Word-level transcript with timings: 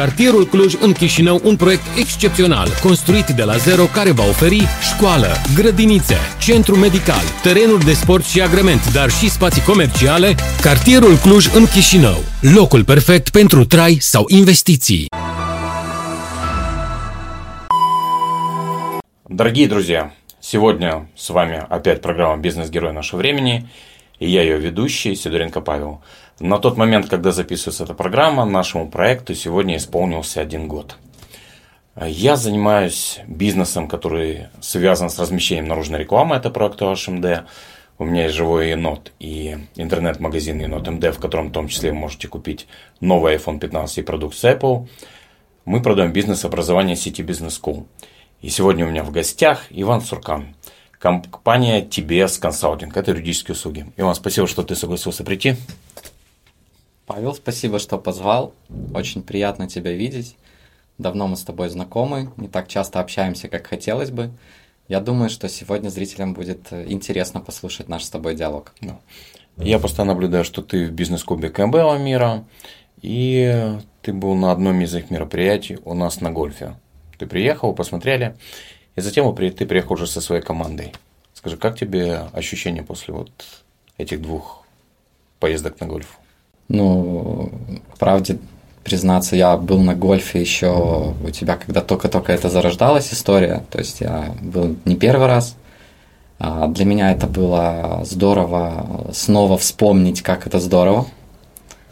Cartierul 0.00 0.46
Cluj 0.46 0.74
în 0.80 0.92
Chișinău, 0.92 1.40
un 1.44 1.56
proiect 1.56 1.82
excepțional, 1.98 2.68
construit 2.82 3.26
de 3.26 3.42
la 3.42 3.56
zero, 3.56 3.84
care 3.84 4.10
va 4.10 4.24
oferi 4.28 4.62
școală, 4.94 5.26
grădinițe, 5.54 6.16
centru 6.40 6.76
medical, 6.76 7.22
terenuri 7.42 7.84
de 7.84 7.92
sport 7.92 8.24
și 8.24 8.40
agrement, 8.40 8.92
dar 8.92 9.10
și 9.10 9.30
spații 9.30 9.62
comerciale. 9.62 10.34
Cartierul 10.60 11.16
Cluj 11.16 11.46
în 11.54 11.66
Chișinău, 11.66 12.18
locul 12.40 12.84
perfect 12.84 13.28
pentru 13.28 13.64
trai 13.64 13.96
sau 14.00 14.24
investiții. 14.28 15.06
Дорогие 19.28 19.66
друзья, 19.66 20.12
сегодня 20.40 21.08
с 21.14 21.28
вами 21.28 21.56
опять 21.68 22.00
программа 22.00 22.36
«Бизнес-герой 22.36 22.92
нашего 22.92 23.18
времени» 23.22 23.66
и 24.20 24.28
я 24.28 24.42
ее 24.42 24.58
ведущий 24.58 25.16
Сидоренко 25.16 25.60
Павел. 25.60 26.02
На 26.39 26.59
тот 26.59 26.75
момент, 26.75 27.07
когда 27.07 27.31
записывается 27.31 27.85
эта 27.85 27.93
программа, 27.93 28.43
нашему 28.43 28.89
проекту 28.89 29.33
сегодня 29.35 29.77
исполнился 29.77 30.41
один 30.41 30.67
год. 30.67 30.97
Я 31.95 32.35
занимаюсь 32.35 33.21
бизнесом, 33.25 33.87
который 33.87 34.47
связан 34.59 35.09
с 35.09 35.17
размещением 35.17 35.69
наружной 35.69 36.01
рекламы, 36.01 36.35
это 36.35 36.49
проект 36.49 36.81
HMD. 36.81 37.45
У 37.97 38.03
меня 38.03 38.23
есть 38.23 38.35
живой 38.35 38.71
енот 38.71 39.13
и 39.17 39.59
интернет-магазин 39.75 40.59
енот 40.59 40.85
МД, 40.85 41.15
в 41.15 41.19
котором 41.19 41.47
в 41.47 41.51
том 41.53 41.69
числе 41.69 41.91
вы 41.91 41.99
можете 41.99 42.27
купить 42.27 42.67
новый 42.99 43.37
iPhone 43.37 43.57
15 43.57 43.99
и 43.99 44.01
продукцию 44.01 44.57
Apple. 44.57 44.89
Мы 45.63 45.81
продаем 45.81 46.11
бизнес-образование 46.11 46.97
сети 46.97 47.21
Business 47.21 47.61
School. 47.61 47.85
И 48.41 48.49
сегодня 48.49 48.85
у 48.85 48.89
меня 48.89 49.05
в 49.05 49.11
гостях 49.11 49.67
Иван 49.69 50.01
Суркан, 50.01 50.53
компания 50.99 51.81
TBS 51.81 52.41
Consulting, 52.41 52.91
это 52.93 53.11
юридические 53.11 53.53
услуги. 53.53 53.85
Иван, 53.95 54.15
спасибо, 54.15 54.47
что 54.47 54.63
ты 54.63 54.75
согласился 54.75 55.23
прийти. 55.23 55.55
Павел, 57.05 57.35
спасибо, 57.35 57.77
что 57.77 57.99
позвал. 57.99 58.53
Очень 58.93 59.21
приятно 59.21 59.67
тебя 59.67 59.91
видеть. 59.91 60.37
Давно 60.97 61.27
мы 61.27 61.35
с 61.35 61.43
тобой 61.43 61.69
знакомы, 61.69 62.31
не 62.37 62.47
так 62.47 62.67
часто 62.67 62.99
общаемся, 62.99 63.47
как 63.47 63.67
хотелось 63.67 64.11
бы. 64.11 64.31
Я 64.87 65.01
думаю, 65.01 65.29
что 65.29 65.49
сегодня 65.49 65.89
зрителям 65.89 66.33
будет 66.33 66.71
интересно 66.71 67.41
послушать 67.41 67.89
наш 67.89 68.03
с 68.03 68.09
тобой 68.09 68.35
диалог. 68.35 68.73
Я 69.57 69.79
постоянно 69.79 70.13
наблюдаю, 70.13 70.43
что 70.43 70.61
ты 70.61 70.87
в 70.87 70.91
бизнес-клубе 70.91 71.49
Кэмпбелла 71.49 71.97
мира, 71.97 72.45
и 73.01 73.77
ты 74.01 74.11
был 74.13 74.35
на 74.35 74.51
одном 74.51 74.81
из 74.81 74.95
их 74.95 75.11
мероприятий 75.11 75.77
у 75.85 75.93
нас 75.93 76.21
на 76.21 76.31
гольфе. 76.31 76.75
Ты 77.17 77.27
приехал, 77.27 77.73
посмотрели, 77.73 78.35
и 78.95 79.01
затем 79.01 79.33
ты 79.35 79.65
приехал 79.65 79.93
уже 79.93 80.07
со 80.07 80.21
своей 80.21 80.41
командой. 80.41 80.93
Скажи, 81.33 81.57
как 81.57 81.77
тебе 81.77 82.27
ощущения 82.33 82.83
после 82.83 83.13
вот 83.13 83.63
этих 83.97 84.21
двух 84.21 84.65
поездок 85.39 85.79
на 85.79 85.87
гольф? 85.87 86.19
Ну, 86.67 87.51
правде 87.99 88.37
признаться, 88.85 89.35
я 89.35 89.57
был 89.57 89.79
на 89.81 89.95
гольфе 89.95 90.39
еще 90.39 91.13
у 91.23 91.29
тебя, 91.31 91.57
когда 91.57 91.81
только-только 91.81 92.31
это 92.31 92.49
зарождалась 92.49 93.11
история. 93.11 93.63
То 93.71 93.79
есть 93.79 93.99
я 93.99 94.35
был 94.41 94.75
не 94.85 94.95
первый 94.95 95.27
раз. 95.27 95.55
А 96.37 96.67
для 96.67 96.85
меня 96.85 97.11
это 97.11 97.27
было 97.27 98.01
здорово 98.05 99.07
снова 99.13 99.57
вспомнить, 99.57 100.21
как 100.21 100.45
это 100.45 100.59
здорово, 100.59 101.07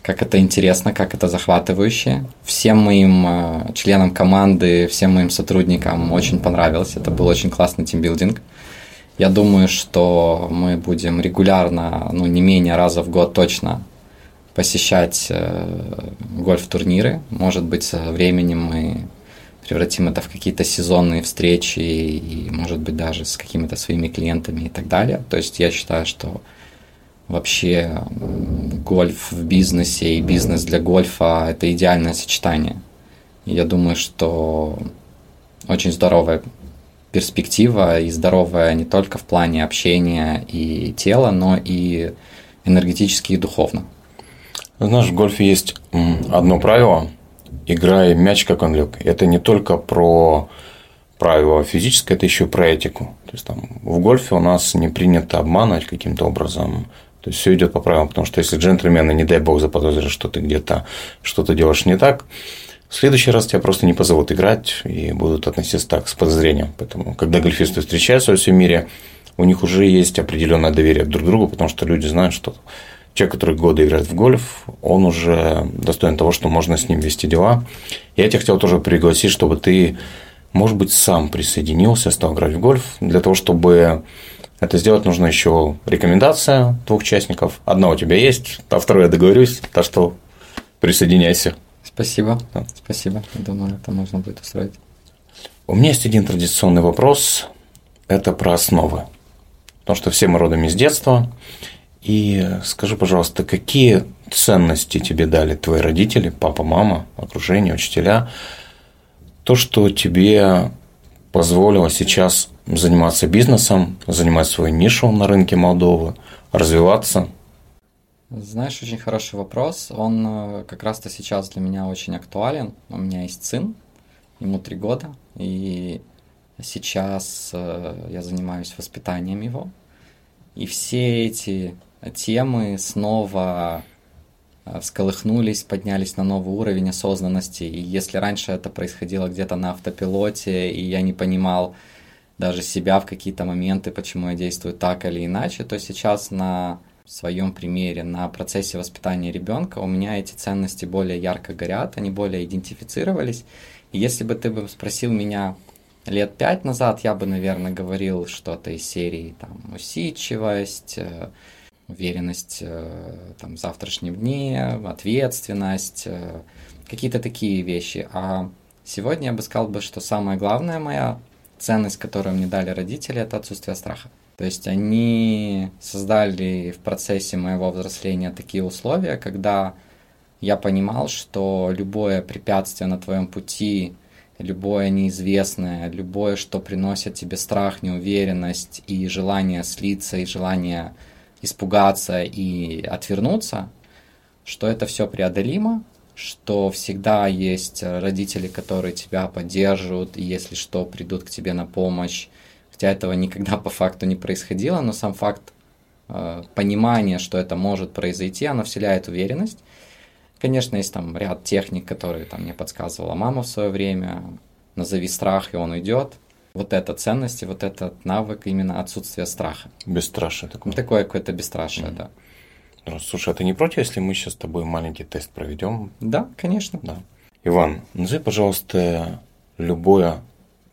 как 0.01 0.21
это 0.21 0.37
интересно, 0.37 0.93
как 0.93 1.15
это 1.15 1.27
захватывающе. 1.27 2.25
Всем 2.43 2.77
моим 2.77 3.25
э, 3.25 3.73
членам 3.73 4.11
команды, 4.11 4.87
всем 4.87 5.15
моим 5.15 5.29
сотрудникам 5.29 6.11
очень 6.11 6.39
понравилось. 6.39 6.97
Это 6.97 7.09
был 7.09 7.25
очень 7.25 7.49
классный 7.49 7.85
тимбилдинг. 7.85 8.41
Я 9.17 9.29
думаю, 9.29 9.67
что 9.67 10.47
мы 10.51 10.75
будем 10.75 11.21
регулярно, 11.21 12.09
ну 12.11 12.25
не 12.25 12.41
менее 12.41 12.75
раза 12.75 13.01
в 13.01 13.09
год 13.09 13.33
точно 13.33 13.81
посещать 14.55 15.27
э, 15.29 16.11
гольф-турниры. 16.37 17.21
Может 17.29 17.63
быть, 17.63 17.83
со 17.83 18.11
временем 18.11 18.63
мы 18.63 19.07
превратим 19.67 20.09
это 20.09 20.21
в 20.21 20.29
какие-то 20.29 20.63
сезонные 20.63 21.21
встречи 21.21 21.79
и, 21.79 22.49
может 22.51 22.79
быть, 22.79 22.95
даже 22.95 23.25
с 23.25 23.37
какими-то 23.37 23.75
своими 23.75 24.07
клиентами 24.07 24.65
и 24.65 24.69
так 24.69 24.87
далее. 24.87 25.23
То 25.29 25.37
есть 25.37 25.59
я 25.59 25.71
считаю, 25.71 26.05
что 26.05 26.41
вообще 27.27 28.03
гольф 28.85 29.31
в 29.31 29.43
бизнесе 29.43 30.15
и 30.15 30.21
бизнес 30.21 30.63
для 30.63 30.79
гольфа– 30.79 31.47
это 31.49 31.71
идеальное 31.71 32.13
сочетание. 32.13 32.75
И 33.45 33.53
я 33.53 33.65
думаю, 33.65 33.95
что 33.95 34.77
очень 35.67 35.91
здоровая 35.91 36.41
перспектива 37.11 37.99
и 37.99 38.09
здоровая 38.09 38.73
не 38.73 38.85
только 38.85 39.17
в 39.17 39.23
плане 39.23 39.63
общения 39.63 40.43
и 40.47 40.93
тела, 40.93 41.31
но 41.31 41.57
и 41.63 42.11
энергетически 42.65 43.33
и 43.33 43.37
духовно. 43.37 43.85
Знаешь, 44.87 45.07
в 45.07 45.13
гольфе 45.13 45.45
есть 45.45 45.75
одно 46.31 46.59
правило– 46.59 47.09
играй 47.65 48.15
мяч, 48.15 48.45
как 48.45 48.61
он 48.61 48.75
лег. 48.75 48.97
Это 49.03 49.25
не 49.25 49.39
только 49.39 49.77
про 49.77 50.49
правило 51.17 51.63
физическое, 51.63 52.15
это 52.15 52.25
еще 52.25 52.47
про 52.47 52.67
этику. 52.67 53.15
То 53.25 53.31
есть 53.33 53.45
там 53.45 53.79
в 53.81 53.99
гольфе 53.99 54.35
у 54.35 54.39
нас 54.39 54.73
не 54.73 54.89
принято 54.89 55.39
обманывать 55.39 55.85
каким-то 55.85 56.25
образом. 56.25 56.87
То 57.21 57.29
есть 57.29 57.39
все 57.39 57.53
идет 57.53 57.71
по 57.71 57.79
правилам, 57.79 58.09
потому 58.09 58.25
что 58.25 58.39
если 58.39 58.57
джентльмены, 58.57 59.13
не 59.13 59.23
дай 59.23 59.39
бог, 59.39 59.61
заподозрят, 59.61 60.11
что 60.11 60.27
ты 60.27 60.41
где-то 60.41 60.85
что-то 61.21 61.55
делаешь 61.55 61.85
не 61.85 61.97
так, 61.97 62.25
в 62.89 62.95
следующий 62.95 63.31
раз 63.31 63.47
тебя 63.47 63.59
просто 63.59 63.85
не 63.85 63.93
позовут 63.93 64.31
играть 64.31 64.81
и 64.83 65.13
будут 65.13 65.47
относиться 65.47 65.87
так 65.87 66.09
с 66.09 66.13
подозрением. 66.13 66.73
Поэтому, 66.77 67.15
когда 67.15 67.39
гольфисты 67.39 67.79
встречаются 67.79 68.31
во 68.31 68.37
всем 68.37 68.55
мире, 68.55 68.87
у 69.37 69.45
них 69.45 69.63
уже 69.63 69.85
есть 69.85 70.19
определенное 70.19 70.71
доверие 70.71 71.05
друг 71.05 71.23
к 71.23 71.25
другу, 71.25 71.47
потому 71.47 71.69
что 71.69 71.85
люди 71.85 72.05
знают, 72.05 72.33
что 72.33 72.55
человек, 73.13 73.33
который 73.33 73.55
годы 73.55 73.85
играет 73.85 74.07
в 74.07 74.15
гольф, 74.15 74.65
он 74.81 75.05
уже 75.05 75.67
достоин 75.73 76.17
того, 76.17 76.31
что 76.31 76.49
можно 76.49 76.77
с 76.77 76.89
ним 76.89 76.99
вести 76.99 77.27
дела. 77.27 77.63
Я 78.15 78.27
тебя 78.29 78.39
хотел 78.39 78.59
тоже 78.59 78.79
пригласить, 78.79 79.31
чтобы 79.31 79.57
ты, 79.57 79.97
может 80.51 80.77
быть, 80.77 80.91
сам 80.91 81.29
присоединился, 81.29 82.11
стал 82.11 82.33
играть 82.33 82.53
в 82.53 82.59
гольф, 82.59 82.95
для 82.99 83.19
того, 83.19 83.35
чтобы 83.35 84.03
это 84.59 84.77
сделать, 84.77 85.05
нужно 85.05 85.25
еще 85.25 85.77
рекомендация 85.85 86.79
двух 86.87 87.01
участников. 87.01 87.59
Одна 87.65 87.89
у 87.89 87.95
тебя 87.95 88.15
есть, 88.15 88.61
а 88.69 88.79
вторую 88.79 89.05
я 89.05 89.11
договорюсь, 89.11 89.61
так 89.71 89.83
что 89.83 90.15
присоединяйся. 90.79 91.55
Спасибо. 91.83 92.39
Да. 92.53 92.65
Спасибо. 92.73 93.23
Я 93.33 93.41
думаю, 93.41 93.77
это 93.81 93.91
можно 93.91 94.19
будет 94.19 94.39
устроить. 94.39 94.73
У 95.67 95.75
меня 95.75 95.89
есть 95.89 96.05
один 96.05 96.25
традиционный 96.25 96.81
вопрос. 96.81 97.47
Это 98.07 98.31
про 98.31 98.53
основы. 98.53 99.03
Потому 99.81 99.97
что 99.97 100.11
все 100.11 100.27
мы 100.27 100.39
родом 100.39 100.63
из 100.63 100.75
детства. 100.75 101.29
И 102.03 102.59
скажи, 102.65 102.97
пожалуйста, 102.97 103.45
какие 103.45 104.03
ценности 104.29 104.99
тебе 104.99 105.25
дали 105.25 105.55
твои 105.55 105.79
родители, 105.79 106.29
папа, 106.29 106.63
мама, 106.63 107.05
окружение, 107.15 107.73
учителя? 107.73 108.29
То, 109.43 109.55
что 109.55 109.89
тебе 109.89 110.71
позволило 111.31 111.89
сейчас 111.89 112.49
заниматься 112.65 113.27
бизнесом, 113.27 113.97
занимать 114.05 114.47
свою 114.47 114.73
нишу 114.73 115.11
на 115.11 115.27
рынке 115.27 115.55
Молдовы, 115.55 116.15
развиваться? 116.51 117.29
Знаешь, 118.29 118.81
очень 118.81 118.97
хороший 118.97 119.35
вопрос. 119.35 119.89
Он 119.89 120.25
э, 120.27 120.63
как 120.67 120.83
раз-то 120.83 121.09
сейчас 121.09 121.49
для 121.49 121.61
меня 121.61 121.87
очень 121.87 122.15
актуален. 122.15 122.73
У 122.89 122.97
меня 122.97 123.23
есть 123.23 123.45
сын, 123.45 123.75
ему 124.39 124.59
три 124.59 124.75
года, 124.75 125.13
и 125.35 126.01
сейчас 126.61 127.51
э, 127.53 128.07
я 128.09 128.21
занимаюсь 128.21 128.73
воспитанием 128.77 129.41
его. 129.41 129.69
И 130.55 130.65
все 130.65 131.25
эти 131.25 131.75
темы 132.11 132.77
снова 132.77 133.83
э, 134.65 134.79
всколыхнулись, 134.79 135.63
поднялись 135.63 136.17
на 136.17 136.23
новый 136.23 136.55
уровень 136.55 136.89
осознанности. 136.89 137.63
И 137.63 137.79
если 137.79 138.17
раньше 138.17 138.51
это 138.51 138.69
происходило 138.69 139.27
где-то 139.27 139.55
на 139.55 139.71
автопилоте, 139.71 140.71
и 140.71 140.83
я 140.83 141.01
не 141.01 141.13
понимал 141.13 141.75
даже 142.37 142.61
себя 142.61 142.99
в 142.99 143.05
какие-то 143.05 143.45
моменты, 143.45 143.91
почему 143.91 144.29
я 144.29 144.35
действую 144.35 144.73
так 144.73 145.05
или 145.05 145.25
иначе, 145.25 145.63
то 145.63 145.77
сейчас 145.79 146.31
на 146.31 146.79
своем 147.05 147.51
примере, 147.51 148.03
на 148.03 148.27
процессе 148.29 148.77
воспитания 148.77 149.31
ребенка 149.31 149.79
у 149.79 149.87
меня 149.87 150.17
эти 150.17 150.33
ценности 150.33 150.85
более 150.85 151.19
ярко 151.19 151.53
горят, 151.53 151.97
они 151.97 152.09
более 152.09 152.45
идентифицировались. 152.45 153.43
И 153.91 153.99
если 153.99 154.23
бы 154.23 154.35
ты 154.35 154.49
бы 154.49 154.67
спросил 154.67 155.11
меня 155.11 155.55
лет 156.05 156.35
пять 156.35 156.65
назад, 156.65 157.01
я 157.01 157.13
бы, 157.13 157.25
наверное, 157.25 157.71
говорил 157.71 158.25
что-то 158.25 158.71
из 158.71 158.87
серии 158.87 159.35
там 159.39 159.61
усидчивость, 159.75 160.95
э, 160.97 161.29
уверенность 161.87 162.59
э, 162.61 163.33
там, 163.39 163.55
в 163.55 163.59
завтрашнем 163.59 164.15
дне, 164.15 164.79
ответственность, 164.85 166.03
э, 166.05 166.41
какие-то 166.89 167.19
такие 167.19 167.61
вещи. 167.61 168.07
А 168.13 168.49
сегодня 168.83 169.27
я 169.27 169.33
бы 169.33 169.41
сказал, 169.41 169.67
бы, 169.67 169.81
что 169.81 169.99
самая 169.99 170.37
главная 170.37 170.79
моя 170.79 171.19
ценность, 171.59 171.97
которую 171.97 172.35
мне 172.35 172.47
дали 172.47 172.69
родители, 172.69 173.21
это 173.21 173.37
отсутствие 173.37 173.75
страха. 173.75 174.09
То 174.37 174.45
есть 174.45 174.67
они 174.67 175.69
создали 175.79 176.73
в 176.75 176.79
процессе 176.79 177.37
моего 177.37 177.71
взросления 177.71 178.31
такие 178.31 178.63
условия, 178.63 179.17
когда 179.17 179.75
я 180.41 180.57
понимал, 180.57 181.07
что 181.07 181.71
любое 181.75 182.21
препятствие 182.21 182.87
на 182.87 182.97
твоем 182.97 183.27
пути, 183.27 183.95
любое 184.39 184.89
неизвестное, 184.89 185.89
любое, 185.89 186.35
что 186.35 186.59
приносит 186.59 187.13
тебе 187.13 187.37
страх, 187.37 187.83
неуверенность 187.83 188.83
и 188.87 189.07
желание 189.07 189.63
слиться, 189.63 190.17
и 190.17 190.25
желание 190.25 190.93
испугаться 191.43 192.23
и 192.23 192.81
отвернуться, 192.81 193.69
что 194.45 194.67
это 194.67 194.85
все 194.85 195.07
преодолимо, 195.07 195.83
что 196.15 196.71
всегда 196.71 197.27
есть 197.27 197.83
родители, 197.83 198.47
которые 198.47 198.93
тебя 198.93 199.27
поддерживают, 199.27 200.17
и 200.17 200.23
если 200.23 200.55
что, 200.55 200.85
придут 200.85 201.25
к 201.25 201.29
тебе 201.29 201.53
на 201.53 201.65
помощь. 201.65 202.27
Хотя 202.71 202.89
этого 202.91 203.11
никогда 203.13 203.57
по 203.57 203.69
факту 203.69 204.05
не 204.05 204.15
происходило, 204.15 204.81
но 204.81 204.93
сам 204.93 205.13
факт 205.13 205.53
э, 206.09 206.43
понимания, 206.55 207.19
что 207.19 207.37
это 207.37 207.55
может 207.55 207.93
произойти, 207.93 208.45
оно 208.45 208.63
вселяет 208.63 209.07
уверенность. 209.07 209.59
Конечно, 210.39 210.77
есть 210.77 210.93
там 210.93 211.15
ряд 211.17 211.43
техник, 211.43 211.85
которые 211.85 212.25
там 212.25 212.41
мне 212.41 212.53
подсказывала 212.53 213.15
мама 213.15 213.43
в 213.43 213.47
свое 213.47 213.69
время. 213.69 214.23
Назови 214.75 215.07
страх, 215.07 215.53
и 215.53 215.57
он 215.57 215.71
уйдет. 215.71 216.13
Вот 216.53 216.73
это 216.73 216.93
ценности, 216.93 217.45
вот 217.45 217.63
этот 217.63 218.05
навык 218.05 218.45
именно 218.45 218.79
отсутствия 218.79 219.25
страха. 219.25 219.69
Бесстрашие 219.85 220.49
такое. 220.49 220.73
Такое 220.73 221.03
какое-то 221.03 221.31
бесстрашие, 221.31 221.87
mm-hmm. 221.87 221.95
да. 221.95 222.11
Ну, 222.85 222.99
слушай, 222.99 223.29
а 223.29 223.33
ты 223.33 223.43
не 223.43 223.53
против, 223.53 223.77
если 223.77 223.99
мы 223.99 224.13
сейчас 224.13 224.33
с 224.33 224.37
тобой 224.37 224.65
маленький 224.65 225.03
тест 225.03 225.31
проведем? 225.31 225.91
Да, 225.99 226.29
конечно. 226.37 226.79
Да. 226.83 226.97
Иван, 227.43 227.81
назови, 227.93 228.21
пожалуйста, 228.21 229.21
любое 229.57 230.21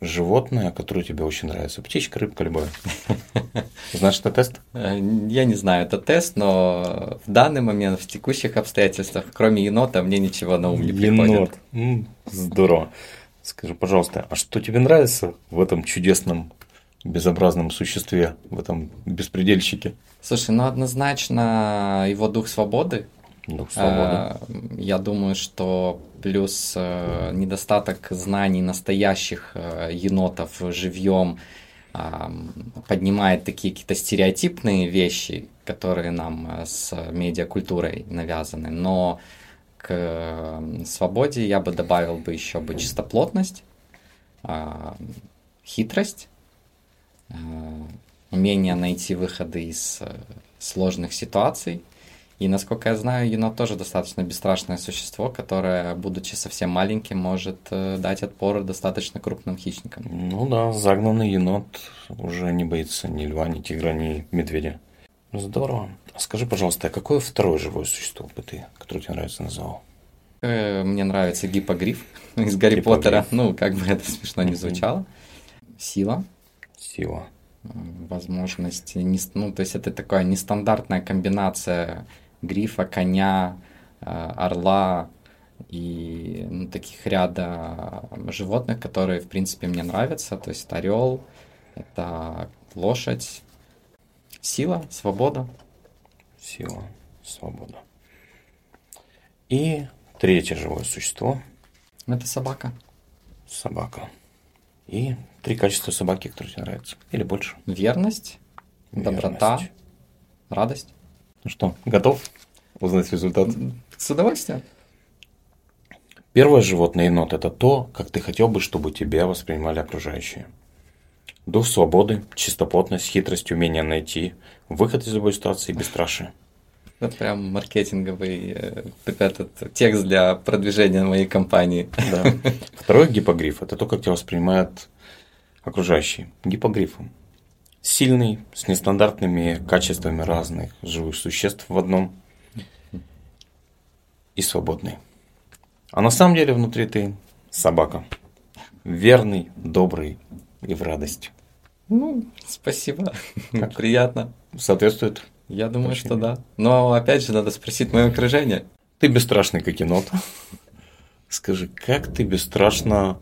животное, 0.00 0.71
которое 0.71 1.03
тебе 1.03 1.25
очень 1.25 1.49
нравится. 1.49 1.83
Птичка, 1.83 2.19
рыбка, 2.19 2.44
любое. 2.44 2.69
Знаешь, 3.93 4.19
это 4.21 4.31
тест? 4.31 4.61
Э, 4.73 4.99
я 5.29 5.44
не 5.44 5.55
знаю, 5.55 5.87
это 5.87 5.99
тест, 5.99 6.37
но 6.37 7.21
в 7.26 7.31
данный 7.31 7.61
момент, 7.61 8.00
в 8.00 8.06
текущих 8.06 8.56
обстоятельствах, 8.56 9.26
кроме 9.33 9.65
енота, 9.65 10.03
мне 10.03 10.19
ничего 10.19 10.56
на 10.56 10.73
ум 10.73 10.83
не 10.83 10.93
приходит. 10.93 11.59
Енот. 11.73 12.06
Здорово. 12.26 12.93
Скажи, 13.50 13.75
пожалуйста, 13.75 14.29
а 14.31 14.37
что 14.37 14.61
тебе 14.61 14.79
нравится 14.79 15.35
в 15.50 15.61
этом 15.61 15.82
чудесном 15.82 16.52
безобразном 17.02 17.73
существе, 17.73 18.37
в 18.49 18.61
этом 18.61 18.93
беспредельщике? 19.05 19.94
Слушай, 20.23 20.52
ну 20.52 20.67
однозначно 20.67 22.06
его 22.08 22.29
дух 22.29 22.47
свободы. 22.47 23.08
Дух 23.49 23.73
свободы. 23.73 23.91
Э, 23.91 24.35
я 24.79 24.99
думаю, 24.99 25.35
что 25.35 26.00
плюс 26.23 26.75
э, 26.76 27.32
недостаток 27.35 28.06
знаний 28.11 28.62
настоящих 28.62 29.50
э, 29.55 29.91
енотов 29.93 30.50
живьем 30.70 31.38
поднимает 32.87 33.43
такие 33.43 33.75
какие-то 33.75 33.97
стереотипные 33.97 34.88
вещи, 34.88 35.49
которые 35.64 36.12
нам 36.12 36.61
с 36.64 36.94
медиакультурой 37.11 38.05
навязаны. 38.08 38.70
Но 38.70 39.19
к 39.81 40.62
свободе 40.85 41.47
я 41.47 41.61
бы 41.61 41.73
добавил 41.73 42.17
бы 42.17 42.32
еще 42.32 42.61
бы 42.61 42.75
чистоплотность, 42.75 43.62
хитрость, 45.65 46.29
умение 48.31 48.75
найти 48.75 49.15
выходы 49.15 49.65
из 49.65 49.99
э, 50.00 50.15
сложных 50.59 51.12
ситуаций. 51.12 51.82
И, 52.38 52.49
насколько 52.49 52.88
я 52.88 52.97
знаю, 52.97 53.29
енот 53.29 53.56
тоже 53.56 53.77
достаточно 53.77 54.23
бесстрашное 54.23 54.79
существо, 54.79 55.29
которое, 55.29 55.94
будучи 55.94 56.37
совсем 56.37 56.71
маленьким, 56.71 57.19
может 57.19 57.59
э, 57.71 57.99
дать 57.99 58.23
отпор 58.23 58.62
достаточно 58.62 59.21
крупным 59.21 59.59
хищникам. 59.59 60.05
Ну 60.09 60.49
да, 60.49 60.73
загнанный 60.73 61.31
енот 61.31 61.67
уже 62.09 62.53
не 62.53 62.65
боится 62.65 63.09
ни 63.09 63.26
льва, 63.26 63.47
ни 63.49 63.61
тигра, 63.61 63.93
ни 63.93 64.26
медведя. 64.31 64.81
Здорово. 65.32 65.91
Скажи, 66.17 66.47
пожалуйста, 66.47 66.88
а 66.88 66.91
какое 66.91 67.21
второе 67.21 67.59
живое 67.59 67.85
существо 67.85 68.29
бы 68.35 68.43
ты, 68.43 68.67
которое 68.79 69.00
тебе 69.00 69.15
нравится, 69.15 69.43
назвал? 69.43 69.82
Э, 70.41 70.82
мне 70.82 71.05
нравится 71.05 71.47
гипогриф 71.47 72.05
из 72.37 72.56
Гарри 72.56 72.77
гипогриф. 72.77 73.03
Поттера. 73.05 73.27
Ну, 73.31 73.55
как 73.55 73.75
бы 73.75 73.87
это 73.87 74.11
смешно 74.11 74.43
не 74.43 74.55
звучало. 74.55 75.06
Сила. 75.79 76.25
Сила 76.77 77.27
возможность, 77.62 78.97
не, 78.97 79.19
ну, 79.35 79.53
то 79.53 79.61
есть 79.61 79.75
это 79.75 79.91
такая 79.91 80.25
нестандартная 80.25 81.00
комбинация 81.00 82.06
грифа, 82.43 82.85
коня, 82.85 83.56
э, 84.00 84.06
орла 84.06 85.11
и 85.69 86.47
ну, 86.50 86.69
таких 86.69 87.06
ряда 87.06 88.09
животных, 88.29 88.81
которые, 88.81 89.21
в 89.21 89.29
принципе, 89.29 89.67
мне 89.67 89.83
нравятся. 89.83 90.37
То 90.37 90.50
есть 90.50 90.73
орел, 90.73 91.21
это 91.75 92.49
лошадь, 92.75 93.43
сила, 94.41 94.85
свобода. 94.91 95.47
Сила, 96.39 96.85
свобода. 97.23 97.79
И 99.49 99.87
третье 100.19 100.55
живое 100.57 100.85
существо. 100.85 101.43
Это 102.07 102.27
собака. 102.27 102.73
Собака. 103.47 104.09
И 104.87 105.17
три 105.43 105.57
качества 105.57 105.91
собаки, 105.91 106.29
которые 106.29 106.53
тебе 106.53 106.63
нравятся. 106.65 106.97
Или 107.11 107.23
больше. 107.23 107.57
Верность, 107.67 108.39
Верность. 108.93 109.21
доброта, 109.23 109.61
радость. 110.49 110.89
Ну 111.45 111.51
что, 111.51 111.75
готов 111.85 112.23
узнать 112.81 113.11
результат? 113.13 113.49
С 113.97 114.11
удовольствием. 114.11 114.63
Первое 116.33 116.61
животное 116.61 117.07
енот– 117.07 117.33
это 117.35 117.51
то, 117.51 117.91
как 117.93 118.11
ты 118.11 118.21
хотел 118.21 118.47
бы, 118.49 118.61
чтобы 118.61 118.93
тебя 118.93 119.27
воспринимали 119.27 119.81
окружающие. 119.81 120.47
Дух 121.50 121.67
свободы, 121.67 122.23
чистоплотность, 122.37 123.06
хитрость, 123.06 123.50
умение 123.50 123.82
найти 123.82 124.35
выход 124.69 125.05
из 125.05 125.12
любой 125.12 125.32
ситуации, 125.32 125.73
бесстрашие. 125.73 126.32
Это 127.00 127.17
прям 127.17 127.50
маркетинговый 127.50 128.52
э, 128.55 128.85
этот 129.05 129.75
текст 129.75 130.05
для 130.05 130.37
продвижения 130.37 131.02
моей 131.02 131.26
компании. 131.26 131.88
Да. 132.12 132.32
Второй 132.75 133.08
гипогриф– 133.08 133.62
это 133.64 133.76
то, 133.76 133.87
как 133.87 134.00
тебя 134.00 134.12
воспринимают 134.12 134.88
окружающие. 135.64 136.31
Гипогрифом. 136.44 137.11
Сильный, 137.82 138.38
с 138.55 138.69
нестандартными 138.69 139.61
качествами 139.69 140.23
разных 140.23 140.73
живых 140.82 141.17
существ 141.17 141.64
в 141.69 141.76
одном. 141.76 142.14
И 144.37 144.43
свободный. 144.43 144.99
А 145.91 146.00
на 146.00 146.11
самом 146.11 146.37
деле 146.37 146.55
внутри 146.55 146.87
ты 146.87 147.17
собака. 147.50 148.05
Верный, 148.85 149.50
добрый 149.56 150.17
и 150.62 150.75
в 150.75 150.82
радость. 150.82 151.32
Ну, 151.91 152.25
спасибо. 152.47 153.13
Как? 153.53 153.75
Приятно. 153.77 154.33
Соответствует 154.57 155.23
я 155.51 155.69
думаю, 155.69 155.91
Очень 155.91 156.07
что 156.07 156.15
да. 156.15 156.39
Но 156.57 156.93
опять 156.93 157.25
же 157.25 157.33
надо 157.33 157.51
спросить 157.51 157.93
мое 157.93 158.07
окружение. 158.07 158.67
Ты 159.01 159.09
бесстрашный, 159.09 159.61
как 159.61 159.81
енот. 159.81 160.05
Скажи, 161.29 161.69
как 161.69 162.07
ты 162.07 162.23
бесстрашно 162.23 163.19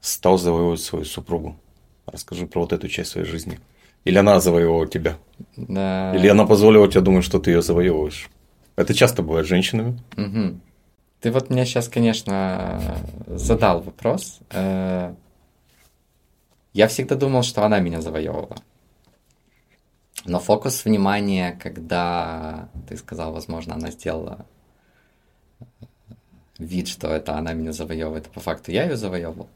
стал 0.00 0.38
завоевывать 0.38 0.80
свою 0.80 1.04
супругу? 1.04 1.56
Расскажи 2.04 2.48
про 2.48 2.62
вот 2.62 2.72
эту 2.72 2.88
часть 2.88 3.12
своей 3.12 3.28
жизни. 3.28 3.60
Или 4.04 4.18
она 4.18 4.40
завоевывала 4.40 4.88
тебя? 4.88 5.18
Да. 5.56 6.12
Или 6.16 6.26
она 6.26 6.46
позволила 6.46 6.88
тебе 6.88 7.02
думать, 7.02 7.24
что 7.24 7.38
ты 7.38 7.52
ее 7.52 7.62
завоевываешь? 7.62 8.28
Это 8.74 8.92
часто 8.92 9.22
бывает 9.22 9.46
с 9.46 9.48
женщинами. 9.48 10.00
Угу. 10.16 10.60
Ты 11.20 11.30
вот 11.30 11.48
мне 11.48 11.64
сейчас, 11.64 11.88
конечно, 11.88 12.98
задал 13.28 13.82
вопрос. 13.82 14.40
Э, 16.76 16.78
я 16.78 16.88
всегда 16.88 17.14
думал, 17.16 17.42
что 17.42 17.64
она 17.64 17.80
меня 17.80 18.00
завоевывала. 18.00 18.56
Но 20.24 20.40
фокус 20.40 20.84
внимания, 20.84 21.58
когда 21.62 22.68
ты 22.88 22.96
сказал, 22.96 23.32
возможно, 23.32 23.74
она 23.74 23.90
сделала 23.90 24.46
вид, 26.58 26.88
что 26.88 27.08
это 27.08 27.36
она 27.36 27.52
меня 27.52 27.72
завоевывает, 27.72 28.26
а 28.26 28.30
по 28.30 28.40
факту 28.40 28.72
я 28.72 28.84
ее 28.84 28.96
завоевывал. 28.96 29.48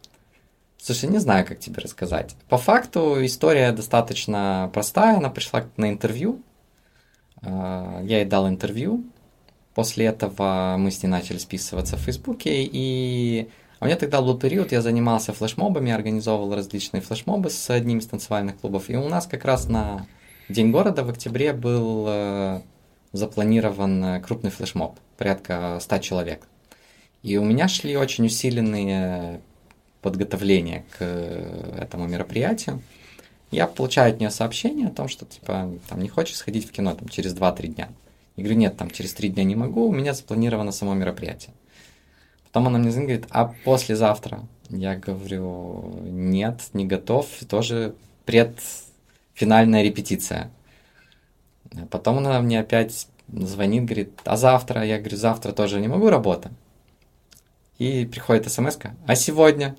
Слушай, 0.79 1.11
не 1.11 1.19
знаю, 1.19 1.47
как 1.47 1.59
тебе 1.59 1.83
рассказать. 1.83 2.37
По 2.49 2.57
факту 2.57 3.25
история 3.25 3.73
достаточно 3.73 4.71
простая. 4.73 5.19
Она 5.19 5.29
пришла 5.29 5.65
на 5.77 5.91
интервью. 5.91 6.41
А, 7.43 8.01
я 8.03 8.19
ей 8.19 8.25
дал 8.25 8.49
интервью. 8.49 9.05
После 9.75 10.07
этого 10.07 10.77
мы 10.79 10.91
с 10.91 11.03
ней 11.03 11.11
начали 11.11 11.39
списываться 11.39 11.97
в 11.97 12.01
Фейсбуке. 12.01 12.63
И 12.65 13.51
у 13.81 13.87
меня 13.87 13.97
тогда 13.97 14.21
был 14.21 14.39
период, 14.39 14.73
я 14.73 14.83
занимался 14.83 15.33
флешмобами, 15.33 15.91
организовывал 15.91 16.55
различные 16.55 17.01
флешмобы 17.01 17.51
с 17.51 17.71
одним 17.71 17.99
из 17.99 18.07
танцевальных 18.07 18.59
клубов. 18.59 18.91
И 18.91 18.97
у 18.97 19.09
нас 19.09 19.27
как 19.27 19.45
раз 19.45 19.69
на 19.69 20.07
День 20.51 20.73
города 20.73 21.05
в 21.05 21.11
октябре 21.11 21.53
был 21.53 22.07
э, 22.09 22.61
запланирован 23.13 24.05
э, 24.05 24.21
крупный 24.21 24.51
флешмоб, 24.51 24.99
порядка 25.17 25.79
100 25.81 25.99
человек. 25.99 26.49
И 27.23 27.37
у 27.37 27.45
меня 27.45 27.69
шли 27.69 27.97
очень 27.97 28.27
усиленные 28.27 29.41
подготовления 30.03 30.85
к 30.99 31.05
этому 31.79 32.09
мероприятию. 32.09 32.83
Я 33.53 33.69
получаю 33.69 34.13
от 34.13 34.19
нее 34.19 34.31
сообщение 34.31 34.89
о 34.89 34.91
том, 34.91 35.07
что 35.07 35.25
типа 35.25 35.71
там 35.89 36.01
не 36.03 36.09
хочешь 36.09 36.37
сходить 36.37 36.69
в 36.69 36.73
кино 36.73 36.95
там, 36.95 37.09
через 37.09 37.33
2-3 37.33 37.67
дня. 37.69 37.89
Я 38.35 38.43
говорю, 38.43 38.59
нет, 38.59 38.77
там 38.77 38.91
через 38.91 39.15
3 39.15 39.29
дня 39.29 39.45
не 39.45 39.55
могу, 39.55 39.87
у 39.87 39.93
меня 39.93 40.15
запланировано 40.15 40.73
само 40.73 40.95
мероприятие. 40.95 41.55
Потом 42.53 42.69
она 42.69 42.79
мне 42.79 42.91
звонит, 42.91 43.09
говорит, 43.09 43.27
а 43.31 43.55
послезавтра? 43.65 44.47
Я 44.71 44.97
говорю, 44.97 46.01
нет, 46.03 46.61
не 46.73 46.85
готов, 46.85 47.27
тоже 47.49 47.95
пред 48.25 48.59
финальная 49.35 49.83
репетиция. 49.83 50.51
Потом 51.91 52.19
она 52.19 52.41
мне 52.41 52.61
опять 52.61 53.07
звонит, 53.29 53.85
говорит, 53.85 54.13
а 54.25 54.37
завтра? 54.37 54.85
Я 54.85 54.99
говорю, 54.99 55.17
завтра 55.17 55.53
тоже 55.53 55.81
не 55.81 55.89
могу, 55.89 56.11
работа. 56.11 56.51
И 57.79 58.05
приходит 58.05 58.51
смс 58.51 58.79
а 59.07 59.15
сегодня? 59.15 59.77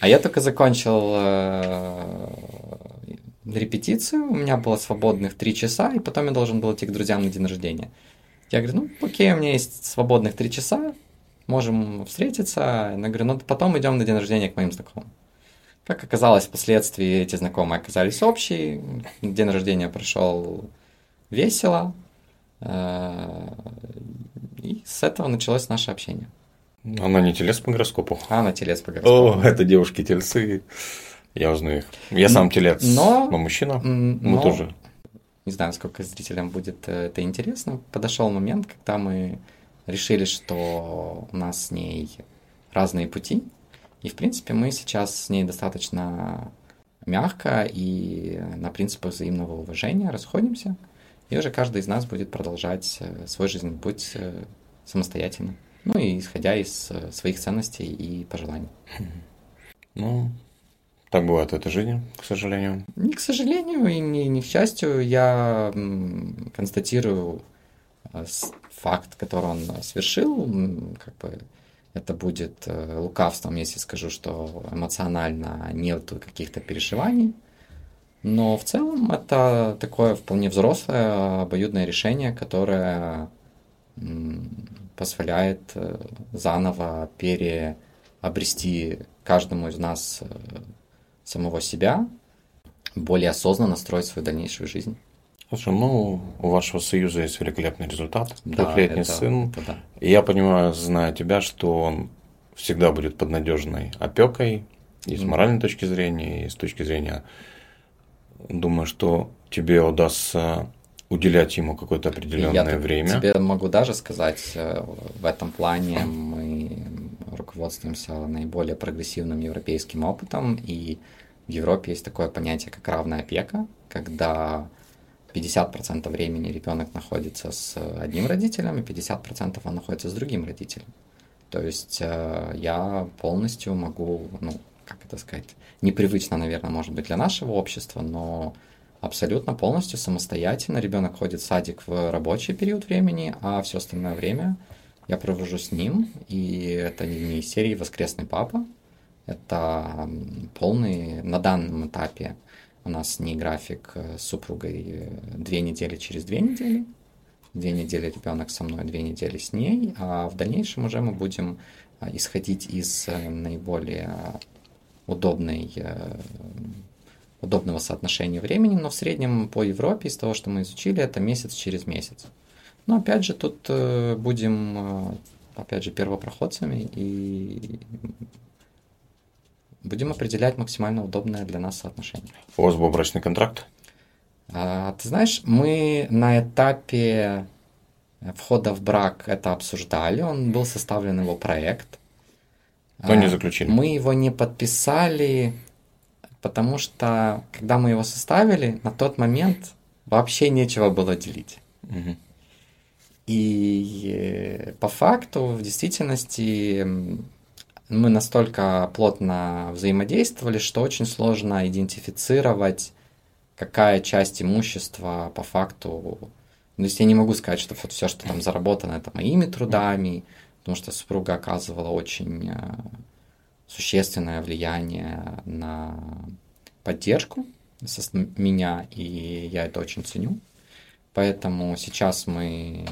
А 0.00 0.08
я 0.08 0.18
только 0.18 0.40
закончил 0.40 1.12
э, 1.14 2.28
репетицию, 3.46 4.30
у 4.30 4.34
меня 4.34 4.56
было 4.56 4.76
свободных 4.76 5.34
три 5.34 5.54
часа, 5.54 5.92
и 5.92 6.00
потом 6.00 6.26
я 6.26 6.32
должен 6.32 6.60
был 6.60 6.74
идти 6.74 6.86
к 6.86 6.92
друзьям 6.92 7.22
на 7.22 7.30
день 7.30 7.46
рождения. 7.46 7.90
Я 8.50 8.60
говорю, 8.60 8.82
ну, 8.82 9.06
окей, 9.06 9.32
у 9.32 9.36
меня 9.36 9.52
есть 9.52 9.86
свободных 9.86 10.34
три 10.34 10.50
часа, 10.50 10.94
можем 11.46 12.04
встретиться. 12.06 12.94
Я 12.96 13.08
говорю, 13.08 13.24
ну, 13.24 13.38
потом 13.38 13.78
идем 13.78 13.98
на 13.98 14.04
день 14.04 14.16
рождения 14.16 14.48
к 14.48 14.56
моим 14.56 14.72
знакомым. 14.72 15.10
Как 15.86 16.02
оказалось, 16.02 16.46
впоследствии 16.46 17.20
эти 17.20 17.36
знакомые 17.36 17.80
оказались 17.80 18.22
общие. 18.22 18.82
День 19.22 19.50
рождения 19.50 19.88
прошел 19.88 20.68
весело. 21.30 21.94
Э, 22.60 23.48
и 24.62 24.82
с 24.84 25.02
этого 25.02 25.28
началось 25.28 25.68
наше 25.68 25.90
общение. 25.90 26.28
Она 27.00 27.20
не 27.20 27.32
телец 27.32 27.60
по 27.60 27.70
гороскопу. 27.70 28.18
А, 28.28 28.40
она 28.40 28.52
телец 28.52 28.80
по 28.80 28.92
гороскопу. 28.92 29.40
О, 29.40 29.42
это 29.42 29.64
девушки 29.64 30.02
тельцы. 30.02 30.62
Я 31.34 31.52
узнаю 31.52 31.78
их. 31.78 31.86
Я 32.10 32.28
сам 32.28 32.50
телец, 32.50 32.82
но, 32.82 33.28
но 33.30 33.38
мужчина. 33.38 33.78
Мы 33.78 34.18
но, 34.20 34.40
тоже. 34.42 34.74
Не 35.44 35.52
знаю, 35.52 35.72
сколько 35.72 36.02
зрителям 36.02 36.50
будет 36.50 36.88
э, 36.88 37.06
это 37.06 37.20
интересно. 37.20 37.80
Подошел 37.92 38.30
момент, 38.30 38.66
когда 38.66 38.98
мы 38.98 39.38
решили, 39.86 40.24
что 40.24 41.28
у 41.30 41.36
нас 41.36 41.66
с 41.66 41.70
ней 41.70 42.10
разные 42.72 43.08
пути. 43.08 43.42
И, 44.02 44.08
в 44.08 44.14
принципе, 44.14 44.52
мы 44.54 44.70
сейчас 44.70 45.24
с 45.24 45.28
ней 45.30 45.44
достаточно 45.44 46.52
мягко 47.06 47.64
и 47.64 48.38
на 48.56 48.70
принципах 48.70 49.12
взаимного 49.12 49.54
уважения 49.54 50.10
расходимся. 50.10 50.76
И 51.30 51.36
уже 51.36 51.50
каждый 51.50 51.80
из 51.80 51.88
нас 51.88 52.06
будет 52.06 52.30
продолжать 52.30 52.98
э, 53.00 53.26
свой 53.26 53.48
жизненный 53.48 53.78
путь 53.78 54.12
э, 54.14 54.44
самостоятельно. 54.84 55.56
Ну 55.84 55.98
и 55.98 56.18
исходя 56.18 56.54
из 56.56 56.90
своих 57.12 57.38
ценностей 57.38 57.86
и 57.86 58.24
пожеланий. 58.24 58.68
Ну, 59.94 60.30
так 61.10 61.24
бывает 61.24 61.52
в 61.52 61.54
этой 61.54 61.70
жизни, 61.70 62.02
к 62.18 62.24
сожалению. 62.24 62.84
Не 62.96 63.12
к 63.12 63.20
сожалению 63.20 63.86
и 63.86 63.98
не, 64.00 64.28
не 64.28 64.42
к 64.42 64.44
счастью. 64.44 65.00
Я 65.00 65.72
констатирую 66.54 67.40
э, 68.12 68.24
факт, 68.80 69.16
который 69.16 69.46
он 69.46 69.82
совершил. 69.82 70.44
Как 71.04 71.16
бы 71.16 71.40
это 71.94 72.12
будет 72.12 72.64
э, 72.66 72.98
лукавством, 72.98 73.56
если 73.56 73.78
скажу, 73.78 74.10
что 74.10 74.64
эмоционально 74.70 75.70
нет 75.72 76.12
каких-то 76.24 76.60
переживаний. 76.60 77.34
Но 78.22 78.56
в 78.58 78.64
целом 78.64 79.12
это 79.12 79.76
такое 79.80 80.14
вполне 80.14 80.50
взрослое 80.50 81.42
обоюдное 81.42 81.86
решение, 81.86 82.32
которое 82.32 83.28
позволяет 84.96 85.60
э, 85.74 85.98
заново 86.32 87.08
переобрести 87.16 88.98
каждому 89.24 89.68
из 89.68 89.78
нас 89.78 90.22
самого 91.24 91.60
себя, 91.60 92.06
более 92.94 93.30
осознанно 93.30 93.76
строить 93.76 94.06
свою 94.06 94.24
дальнейшую 94.24 94.68
жизнь. 94.68 94.96
Слушай, 95.48 95.72
ну, 95.72 96.20
у 96.40 96.48
вашего 96.48 96.80
союза 96.80 97.22
есть 97.22 97.40
великолепный 97.40 97.86
результат. 97.86 98.34
Да, 98.44 98.64
Трехлетний 98.64 99.02
это, 99.02 99.12
сын. 99.12 99.50
Это 99.50 99.66
да. 99.66 99.76
И 100.00 100.10
я 100.10 100.22
понимаю, 100.22 100.74
зная 100.74 101.12
тебя, 101.12 101.40
что 101.40 101.82
он 101.82 102.10
всегда 102.54 102.90
будет 102.90 103.16
под 103.16 103.30
надежной 103.30 103.92
опекой 104.00 104.64
и 105.04 105.16
с 105.16 105.22
моральной 105.22 105.60
точки 105.60 105.84
зрения, 105.84 106.46
и 106.46 106.48
с 106.48 106.56
точки 106.56 106.82
зрения, 106.82 107.22
думаю, 108.48 108.86
что 108.86 109.30
тебе 109.50 109.80
удастся 109.80 110.68
уделять 111.08 111.56
ему 111.56 111.76
какое-то 111.76 112.08
определенное 112.08 112.72
я 112.72 112.78
время. 112.78 113.20
Тебе 113.20 113.34
могу 113.34 113.68
даже 113.68 113.94
сказать, 113.94 114.52
э, 114.54 114.82
в 115.20 115.24
этом 115.24 115.52
плане 115.52 116.00
мы 116.00 116.82
руководствуемся 117.30 118.14
наиболее 118.26 118.74
прогрессивным 118.74 119.38
европейским 119.38 120.02
опытом, 120.02 120.58
и 120.66 120.98
в 121.46 121.52
Европе 121.52 121.92
есть 121.92 122.04
такое 122.04 122.28
понятие, 122.28 122.72
как 122.72 122.88
равная 122.88 123.20
опека, 123.20 123.66
когда 123.88 124.68
50% 125.36 126.08
времени 126.08 126.50
ребенок 126.50 126.94
находится 126.94 127.52
с 127.52 127.76
одним 128.00 128.26
родителем, 128.26 128.78
и 128.78 128.82
50% 128.82 129.60
он 129.64 129.74
находится 129.74 130.08
с 130.08 130.12
другим 130.12 130.44
родителем. 130.44 130.86
То 131.50 131.60
есть 131.60 131.98
э, 132.00 132.52
я 132.54 133.08
полностью 133.20 133.74
могу, 133.74 134.28
ну, 134.40 134.52
как 134.84 134.98
это 135.04 135.18
сказать, 135.18 135.54
непривычно, 135.82 136.36
наверное, 136.36 136.70
может 136.70 136.92
быть, 136.92 137.06
для 137.06 137.16
нашего 137.16 137.52
общества, 137.52 138.00
но 138.00 138.54
абсолютно 139.00 139.54
полностью 139.54 139.98
самостоятельно. 139.98 140.78
Ребенок 140.78 141.18
ходит 141.18 141.40
в 141.40 141.44
садик 141.44 141.86
в 141.86 142.10
рабочий 142.10 142.54
период 142.54 142.88
времени, 142.88 143.34
а 143.42 143.62
все 143.62 143.78
остальное 143.78 144.14
время 144.14 144.56
я 145.08 145.16
провожу 145.16 145.58
с 145.58 145.70
ним. 145.70 146.10
И 146.28 146.68
это 146.70 147.06
не 147.06 147.42
серии 147.42 147.74
«Воскресный 147.74 148.26
папа», 148.26 148.64
это 149.26 150.08
полный 150.54 151.22
на 151.22 151.38
данном 151.38 151.88
этапе 151.88 152.36
у 152.86 152.88
нас 152.88 153.18
не 153.18 153.34
график 153.34 153.94
с 154.16 154.22
супругой 154.22 154.84
э, 154.86 155.08
две 155.36 155.60
недели 155.60 155.96
через 155.96 156.24
две 156.24 156.40
недели. 156.40 156.86
Две 157.52 157.72
недели 157.72 158.06
ребенок 158.06 158.50
со 158.50 158.64
мной, 158.64 158.84
две 158.84 159.02
недели 159.02 159.38
с 159.38 159.52
ней. 159.52 159.92
А 159.98 160.28
в 160.28 160.36
дальнейшем 160.36 160.84
уже 160.84 161.00
мы 161.00 161.12
будем 161.12 161.58
а, 162.00 162.08
исходить 162.14 162.66
из 162.66 163.08
э, 163.08 163.28
наиболее 163.28 164.14
удобной, 165.08 165.72
э, 165.74 166.16
удобного 167.40 167.78
соотношения 167.78 168.40
времени, 168.40 168.76
но 168.76 168.90
в 168.90 168.94
среднем 168.94 169.48
по 169.48 169.64
Европе, 169.64 170.08
из 170.08 170.16
того, 170.16 170.32
что 170.32 170.50
мы 170.50 170.62
изучили, 170.62 171.02
это 171.02 171.18
месяц 171.18 171.54
через 171.54 171.86
месяц. 171.86 172.26
Но 172.86 172.98
опять 172.98 173.24
же, 173.24 173.34
тут 173.34 173.68
будем, 174.18 175.18
опять 175.56 175.82
же, 175.82 175.90
первопроходцами 175.90 176.88
и 176.94 177.80
будем 179.86 180.10
определять 180.10 180.58
максимально 180.58 181.04
удобное 181.04 181.44
для 181.44 181.58
нас 181.58 181.78
соотношение. 181.78 182.32
У 182.56 182.62
вас 182.62 182.74
был 182.74 182.90
брачный 182.90 183.20
контракт? 183.20 183.66
А, 184.52 184.94
ты 185.00 185.08
знаешь, 185.08 185.42
мы 185.44 186.06
на 186.10 186.40
этапе 186.40 187.46
входа 188.34 188.74
в 188.74 188.82
брак 188.82 189.24
это 189.26 189.52
обсуждали, 189.52 190.22
он 190.22 190.52
был 190.52 190.64
составлен 190.64 191.20
его 191.20 191.36
проект. 191.36 191.98
Но 192.98 193.14
не 193.14 193.26
а, 193.26 193.30
заключили. 193.30 193.68
Мы 193.68 193.94
его 193.94 194.12
не 194.12 194.30
подписали, 194.30 195.52
потому 196.40 196.78
что 196.78 197.44
когда 197.52 197.78
мы 197.78 197.90
его 197.90 198.02
составили, 198.02 198.80
на 198.82 198.90
тот 198.90 199.18
момент 199.18 199.72
вообще 200.06 200.48
нечего 200.48 200.90
было 200.90 201.14
делить. 201.16 201.58
Угу. 201.82 202.16
И 203.26 204.12
э, 204.14 204.72
по 204.74 204.88
факту, 204.88 205.46
в 205.46 205.62
действительности, 205.62 206.86
мы 207.88 208.08
настолько 208.08 208.90
плотно 208.94 209.70
взаимодействовали, 209.72 210.58
что 210.58 210.82
очень 210.82 211.06
сложно 211.06 211.66
идентифицировать, 211.68 212.92
какая 213.54 214.00
часть 214.00 214.42
имущества 214.42 215.32
по 215.34 215.42
факту... 215.42 216.18
Ну, 216.76 216.82
то 216.82 216.88
есть 216.88 217.00
я 217.00 217.06
не 217.06 217.14
могу 217.14 217.32
сказать, 217.34 217.60
что 217.60 217.74
вот 217.80 217.92
все, 217.92 218.06
что 218.08 218.26
там 218.26 218.42
заработано, 218.42 218.92
это 218.92 219.10
моими 219.14 219.46
трудами, 219.46 220.24
потому 220.58 220.76
что 220.76 220.92
супруга 220.92 221.34
оказывала 221.34 221.88
очень 221.88 222.50
э, 222.50 222.74
существенное 223.66 224.42
влияние 224.42 225.40
на 225.46 225.98
поддержку 226.82 227.46
меня, 228.36 228.86
и 228.90 229.48
я 229.50 229.66
это 229.66 229.80
очень 229.80 230.04
ценю. 230.04 230.38
Поэтому 231.14 231.76
сейчас 231.76 232.26
мы, 232.26 232.84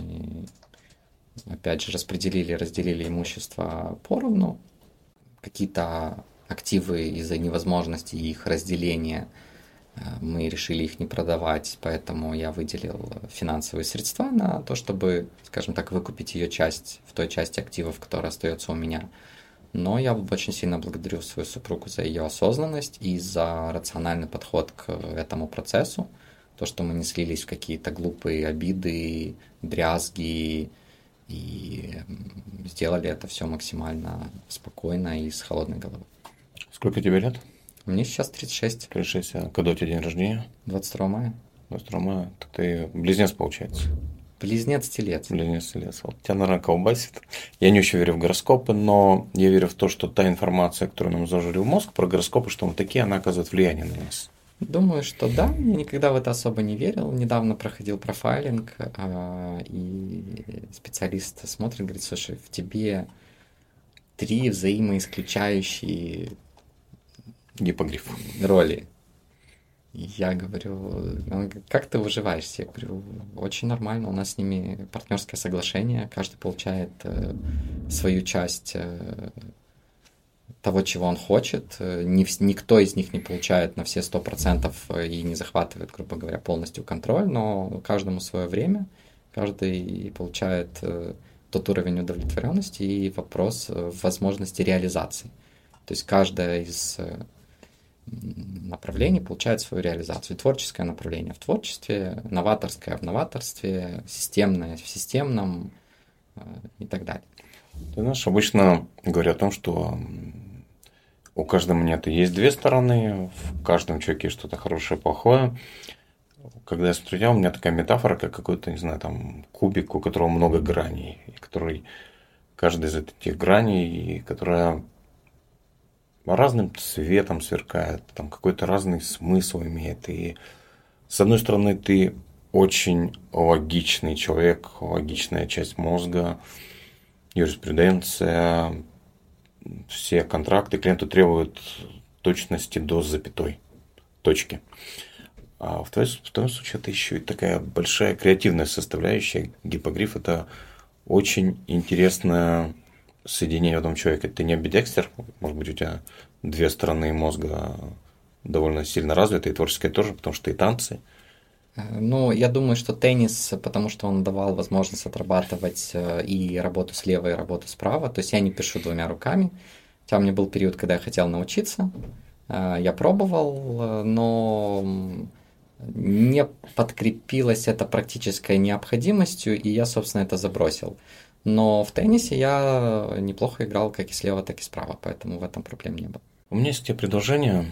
опять 1.47 1.83
же, 1.83 1.93
распределили, 1.93 2.53
разделили 2.53 3.07
имущество 3.07 3.99
поровну, 4.09 4.59
какие-то 5.45 6.25
активы 6.49 7.09
из-за 7.09 7.37
невозможности 7.37 8.17
их 8.17 8.47
разделения 8.47 9.29
э, 9.97 10.01
мы 10.21 10.49
решили 10.49 10.85
их 10.85 10.99
не 10.99 11.07
продавать, 11.07 11.79
поэтому 11.83 12.35
я 12.35 12.51
выделил 12.51 13.13
финансовые 13.29 13.85
средства 13.85 14.25
на 14.25 14.63
то, 14.63 14.75
чтобы, 14.75 15.29
скажем 15.45 15.75
так, 15.75 15.93
выкупить 15.93 16.35
ее 16.35 16.49
часть 16.49 17.01
в 17.07 17.13
той 17.13 17.29
части 17.29 17.61
активов, 17.61 18.01
которая 18.01 18.31
остается 18.31 18.73
у 18.73 18.75
меня. 18.75 19.09
Но 19.75 19.99
я 19.99 20.15
очень 20.15 20.53
сильно 20.53 20.79
благодарю 20.79 21.21
свою 21.21 21.47
супругу 21.47 21.89
за 21.89 22.03
ее 22.03 22.25
осознанность 22.25 22.99
и 23.01 23.19
за 23.19 23.73
рациональный 23.73 24.29
подход 24.29 24.73
к 24.73 24.89
этому 24.91 25.49
процессу. 25.49 26.09
То, 26.57 26.65
что 26.65 26.85
мы 26.85 26.95
не 26.95 27.03
слились 27.03 27.43
в 27.43 27.47
какие-то 27.47 27.91
глупые 27.91 28.47
обиды, 28.47 29.35
дрязги, 29.63 30.71
и 31.29 32.01
сделали 32.67 33.09
это 33.09 33.27
все 33.27 33.47
максимально 33.47 34.31
спокойно 34.49 35.21
и 35.21 35.31
с 35.31 35.43
холодной 35.43 35.79
головой. 35.79 36.07
Сколько 36.71 37.01
тебе 37.01 37.19
лет? 37.21 37.41
Мне 37.87 38.05
сейчас 38.05 38.31
36. 38.31 38.89
36, 38.89 39.35
а 39.35 39.51
когда 39.51 39.73
у 39.73 39.75
тебя 39.75 39.89
день 39.89 40.01
рождения? 40.01 40.47
22 40.67 41.09
мая. 41.09 41.35
22 41.71 42.01
мая, 42.01 42.31
так 42.39 42.49
ты 42.51 42.89
близнец 42.95 43.33
получается. 43.33 43.89
Близнец 44.41 44.89
телец. 44.89 45.31
Близнец 45.31 45.73
телец. 45.73 46.01
Вот 46.03 46.21
тебя, 46.23 46.35
наверное, 46.35 46.61
колбасит. 46.61 47.23
Я 47.61 47.71
не 47.71 47.79
очень 47.81 47.99
верю 47.99 48.15
в 48.15 48.19
гороскопы, 48.19 48.73
но 48.73 49.29
я 49.33 49.49
верю 49.49 49.69
в 49.69 49.75
то, 49.75 49.89
что 49.89 50.09
та 50.09 50.29
информация, 50.29 50.89
которую 50.89 51.17
нам 51.17 51.27
зажили 51.27 51.59
в 51.59 51.65
мозг 51.65 51.93
про 51.93 52.07
гороскопы, 52.07 52.51
что 52.51 52.67
мы 52.67 52.75
такие, 52.75 53.05
она 53.05 53.17
оказывает 53.17 53.53
влияние 53.53 53.87
на 53.87 54.05
нас. 54.05 54.31
Думаю, 54.69 55.03
что 55.03 55.29
да. 55.35 55.47
Я 55.47 55.77
никогда 55.77 56.13
в 56.13 56.17
это 56.17 56.31
особо 56.31 56.63
не 56.63 56.77
верил. 56.77 57.13
Недавно 57.13 57.55
проходил 57.55 57.99
профайлинг, 57.99 58.75
а, 58.79 59.61
и 59.67 60.65
специалист 60.73 61.47
смотрит, 61.49 61.81
говорит, 61.81 62.03
слушай, 62.03 62.37
в 62.37 62.51
тебе 62.51 63.07
три 64.17 64.51
взаимоисключающие 64.51 66.33
гипогриф 67.57 68.09
роли. 68.43 68.87
Я 69.93 70.35
говорю, 70.35 71.23
как 71.69 71.87
ты 71.87 71.99
выживаешь? 71.99 72.53
Я 72.59 72.65
говорю, 72.65 73.05
очень 73.37 73.69
нормально, 73.69 74.09
у 74.09 74.13
нас 74.13 74.33
с 74.33 74.39
ними 74.39 74.89
партнерское 74.91 75.39
соглашение, 75.39 76.11
каждый 76.13 76.37
получает 76.37 76.91
э, 77.05 77.33
свою 77.89 78.23
часть 78.23 78.73
э, 78.75 79.31
того, 80.63 80.83
чего 80.83 81.07
он 81.07 81.17
хочет. 81.17 81.77
Ни, 81.81 82.27
никто 82.43 82.79
из 82.79 82.97
них 82.97 83.13
не 83.13 83.21
получает 83.21 83.77
на 83.77 83.85
все 83.85 84.03
сто 84.03 84.21
процентов 84.21 84.91
и 84.91 85.23
не 85.23 85.35
захватывает, 85.35 85.91
грубо 85.91 86.17
говоря, 86.17 86.39
полностью 86.39 86.85
контроль, 86.85 87.27
но 87.27 87.83
каждому 87.85 88.21
свое 88.21 88.49
время, 88.49 88.87
каждый 89.33 90.13
получает 90.17 90.79
э, 90.83 91.15
тот 91.51 91.69
уровень 91.69 92.01
удовлетворенности 92.01 92.83
и 92.83 93.11
вопрос 93.11 93.67
э, 93.69 93.93
возможности 94.03 94.63
реализации. 94.63 95.29
То 95.87 95.93
есть 95.93 96.05
каждая 96.05 96.63
из 96.63 96.97
э, 96.99 97.23
направлений 98.07 99.21
получает 99.21 99.61
свою 99.61 99.83
реализацию. 99.83 100.37
Творческое 100.37 100.85
направление 100.85 101.33
в 101.33 101.39
творчестве, 101.39 102.23
новаторское 102.25 102.97
в 102.97 103.03
новаторстве, 103.03 104.03
системное 104.07 104.77
в 104.77 104.87
системном 104.87 105.71
э, 106.37 106.41
и 106.81 106.87
так 106.87 107.05
далее. 107.05 107.25
Ты 107.95 108.01
знаешь, 108.01 108.27
обычно 108.27 108.87
говорят 109.05 109.37
о 109.37 109.41
том, 109.41 109.51
что 109.53 109.99
у 111.35 111.45
каждой 111.45 111.73
монеты 111.73 112.11
есть 112.11 112.35
две 112.35 112.51
стороны, 112.51 113.31
в 113.37 113.63
каждом 113.63 114.01
человеке 114.01 114.29
что-то 114.29 114.57
хорошее, 114.57 115.01
плохое. 115.01 115.57
Когда 116.65 116.89
я 116.89 116.95
смотрел, 116.95 117.33
у 117.33 117.39
меня 117.39 117.51
такая 117.51 117.73
метафора, 117.73 118.17
как 118.17 118.35
какой-то, 118.35 118.71
не 118.71 118.77
знаю, 118.77 118.99
там 119.01 119.45
кубик, 119.53 119.95
у 119.95 120.01
которого 120.01 120.29
много 120.29 120.61
граней, 120.61 121.19
и 121.27 121.33
который 121.33 121.85
каждый 122.57 122.87
из 122.87 122.97
этих 122.97 123.37
граней, 123.37 124.21
которая 124.21 124.83
разным 126.27 126.75
цветом 126.75 127.41
сверкает, 127.41 128.03
там 128.15 128.29
какой-то 128.29 128.67
разный 128.67 129.01
смысл 129.01 129.63
имеет. 129.63 130.09
И 130.09 130.37
с 131.09 131.21
одной 131.21 131.39
стороны, 131.39 131.77
ты 131.77 132.15
очень 132.53 133.17
логичный 133.33 134.15
человек, 134.15 134.81
логичная 134.81 135.47
часть 135.47 135.77
мозга, 135.77 136.39
юриспруденция, 137.35 138.83
все 139.89 140.25
контракты 140.25 140.79
клиенту 140.79 141.07
требуют 141.07 141.61
точности 142.23 142.79
до 142.79 143.03
запятой 143.03 143.59
точки. 144.23 144.61
А 145.59 145.83
в 145.83 145.91
твоем, 145.91 146.09
в 146.09 146.31
твоем 146.31 146.49
случае 146.49 146.81
это 146.81 146.91
еще 146.91 147.17
и 147.17 147.21
такая 147.21 147.59
большая 147.59 148.15
креативная 148.17 148.67
составляющая. 148.67 149.53
Гипогриф– 149.63 150.17
это 150.17 150.47
очень 151.07 151.59
интересное 151.67 152.75
соединение 153.25 153.77
в 153.77 153.79
одном 153.79 153.95
человеке. 153.95 154.29
Ты 154.29 154.45
не 154.45 154.55
амбидекстер, 154.55 155.11
может 155.41 155.57
быть, 155.57 155.69
у 155.69 155.73
тебя 155.73 156.03
две 156.43 156.69
стороны 156.69 157.13
мозга 157.13 157.79
довольно 158.43 158.85
сильно 158.85 159.15
развиты, 159.15 159.51
и 159.51 159.53
творческая 159.53 159.91
тоже, 159.91 160.13
потому 160.13 160.35
что 160.35 160.51
и 160.51 160.55
танцы. 160.55 161.01
Э, 161.77 161.99
ну, 162.01 162.33
я 162.33 162.49
думаю, 162.49 162.77
что 162.77 162.93
теннис, 162.93 163.55
потому 163.63 163.89
что 163.89 164.07
он 164.07 164.25
давал 164.25 164.55
возможность 164.55 165.07
отрабатывать 165.07 165.91
э, 165.95 166.25
и 166.25 166.59
работу 166.59 166.95
слева, 166.95 167.31
и 167.31 167.35
работу 167.35 167.69
справа. 167.69 168.09
То 168.09 168.21
есть 168.21 168.33
я 168.33 168.41
не 168.41 168.51
пишу 168.51 168.81
двумя 168.81 169.09
руками. 169.09 169.51
Хотя 170.03 170.19
у 170.19 170.21
меня 170.21 170.33
был 170.33 170.47
период, 170.47 170.77
когда 170.77 170.95
я 170.95 171.01
хотел 171.01 171.29
научиться. 171.29 171.91
Э, 172.49 172.77
я 172.81 172.93
пробовал, 172.93 174.05
но 174.05 174.85
не 175.95 176.47
подкрепилось 176.77 177.69
это 177.69 177.85
практической 177.85 178.57
необходимостью, 178.57 179.61
и 179.61 179.69
я, 179.69 179.87
собственно, 179.87 180.23
это 180.23 180.37
забросил. 180.37 180.97
Но 181.45 181.85
в 181.85 181.93
теннисе 181.93 182.39
я 182.39 183.17
неплохо 183.19 183.65
играл 183.65 183.91
как 183.91 184.09
и 184.09 184.15
слева, 184.15 184.43
так 184.43 184.61
и 184.61 184.63
справа, 184.63 184.99
поэтому 185.01 185.39
в 185.39 185.43
этом 185.43 185.63
проблем 185.63 185.97
не 185.97 186.07
было. 186.07 186.23
У 186.49 186.57
меня 186.57 186.69
есть 186.69 186.87
тебе 186.87 186.97
предложение. 186.97 187.67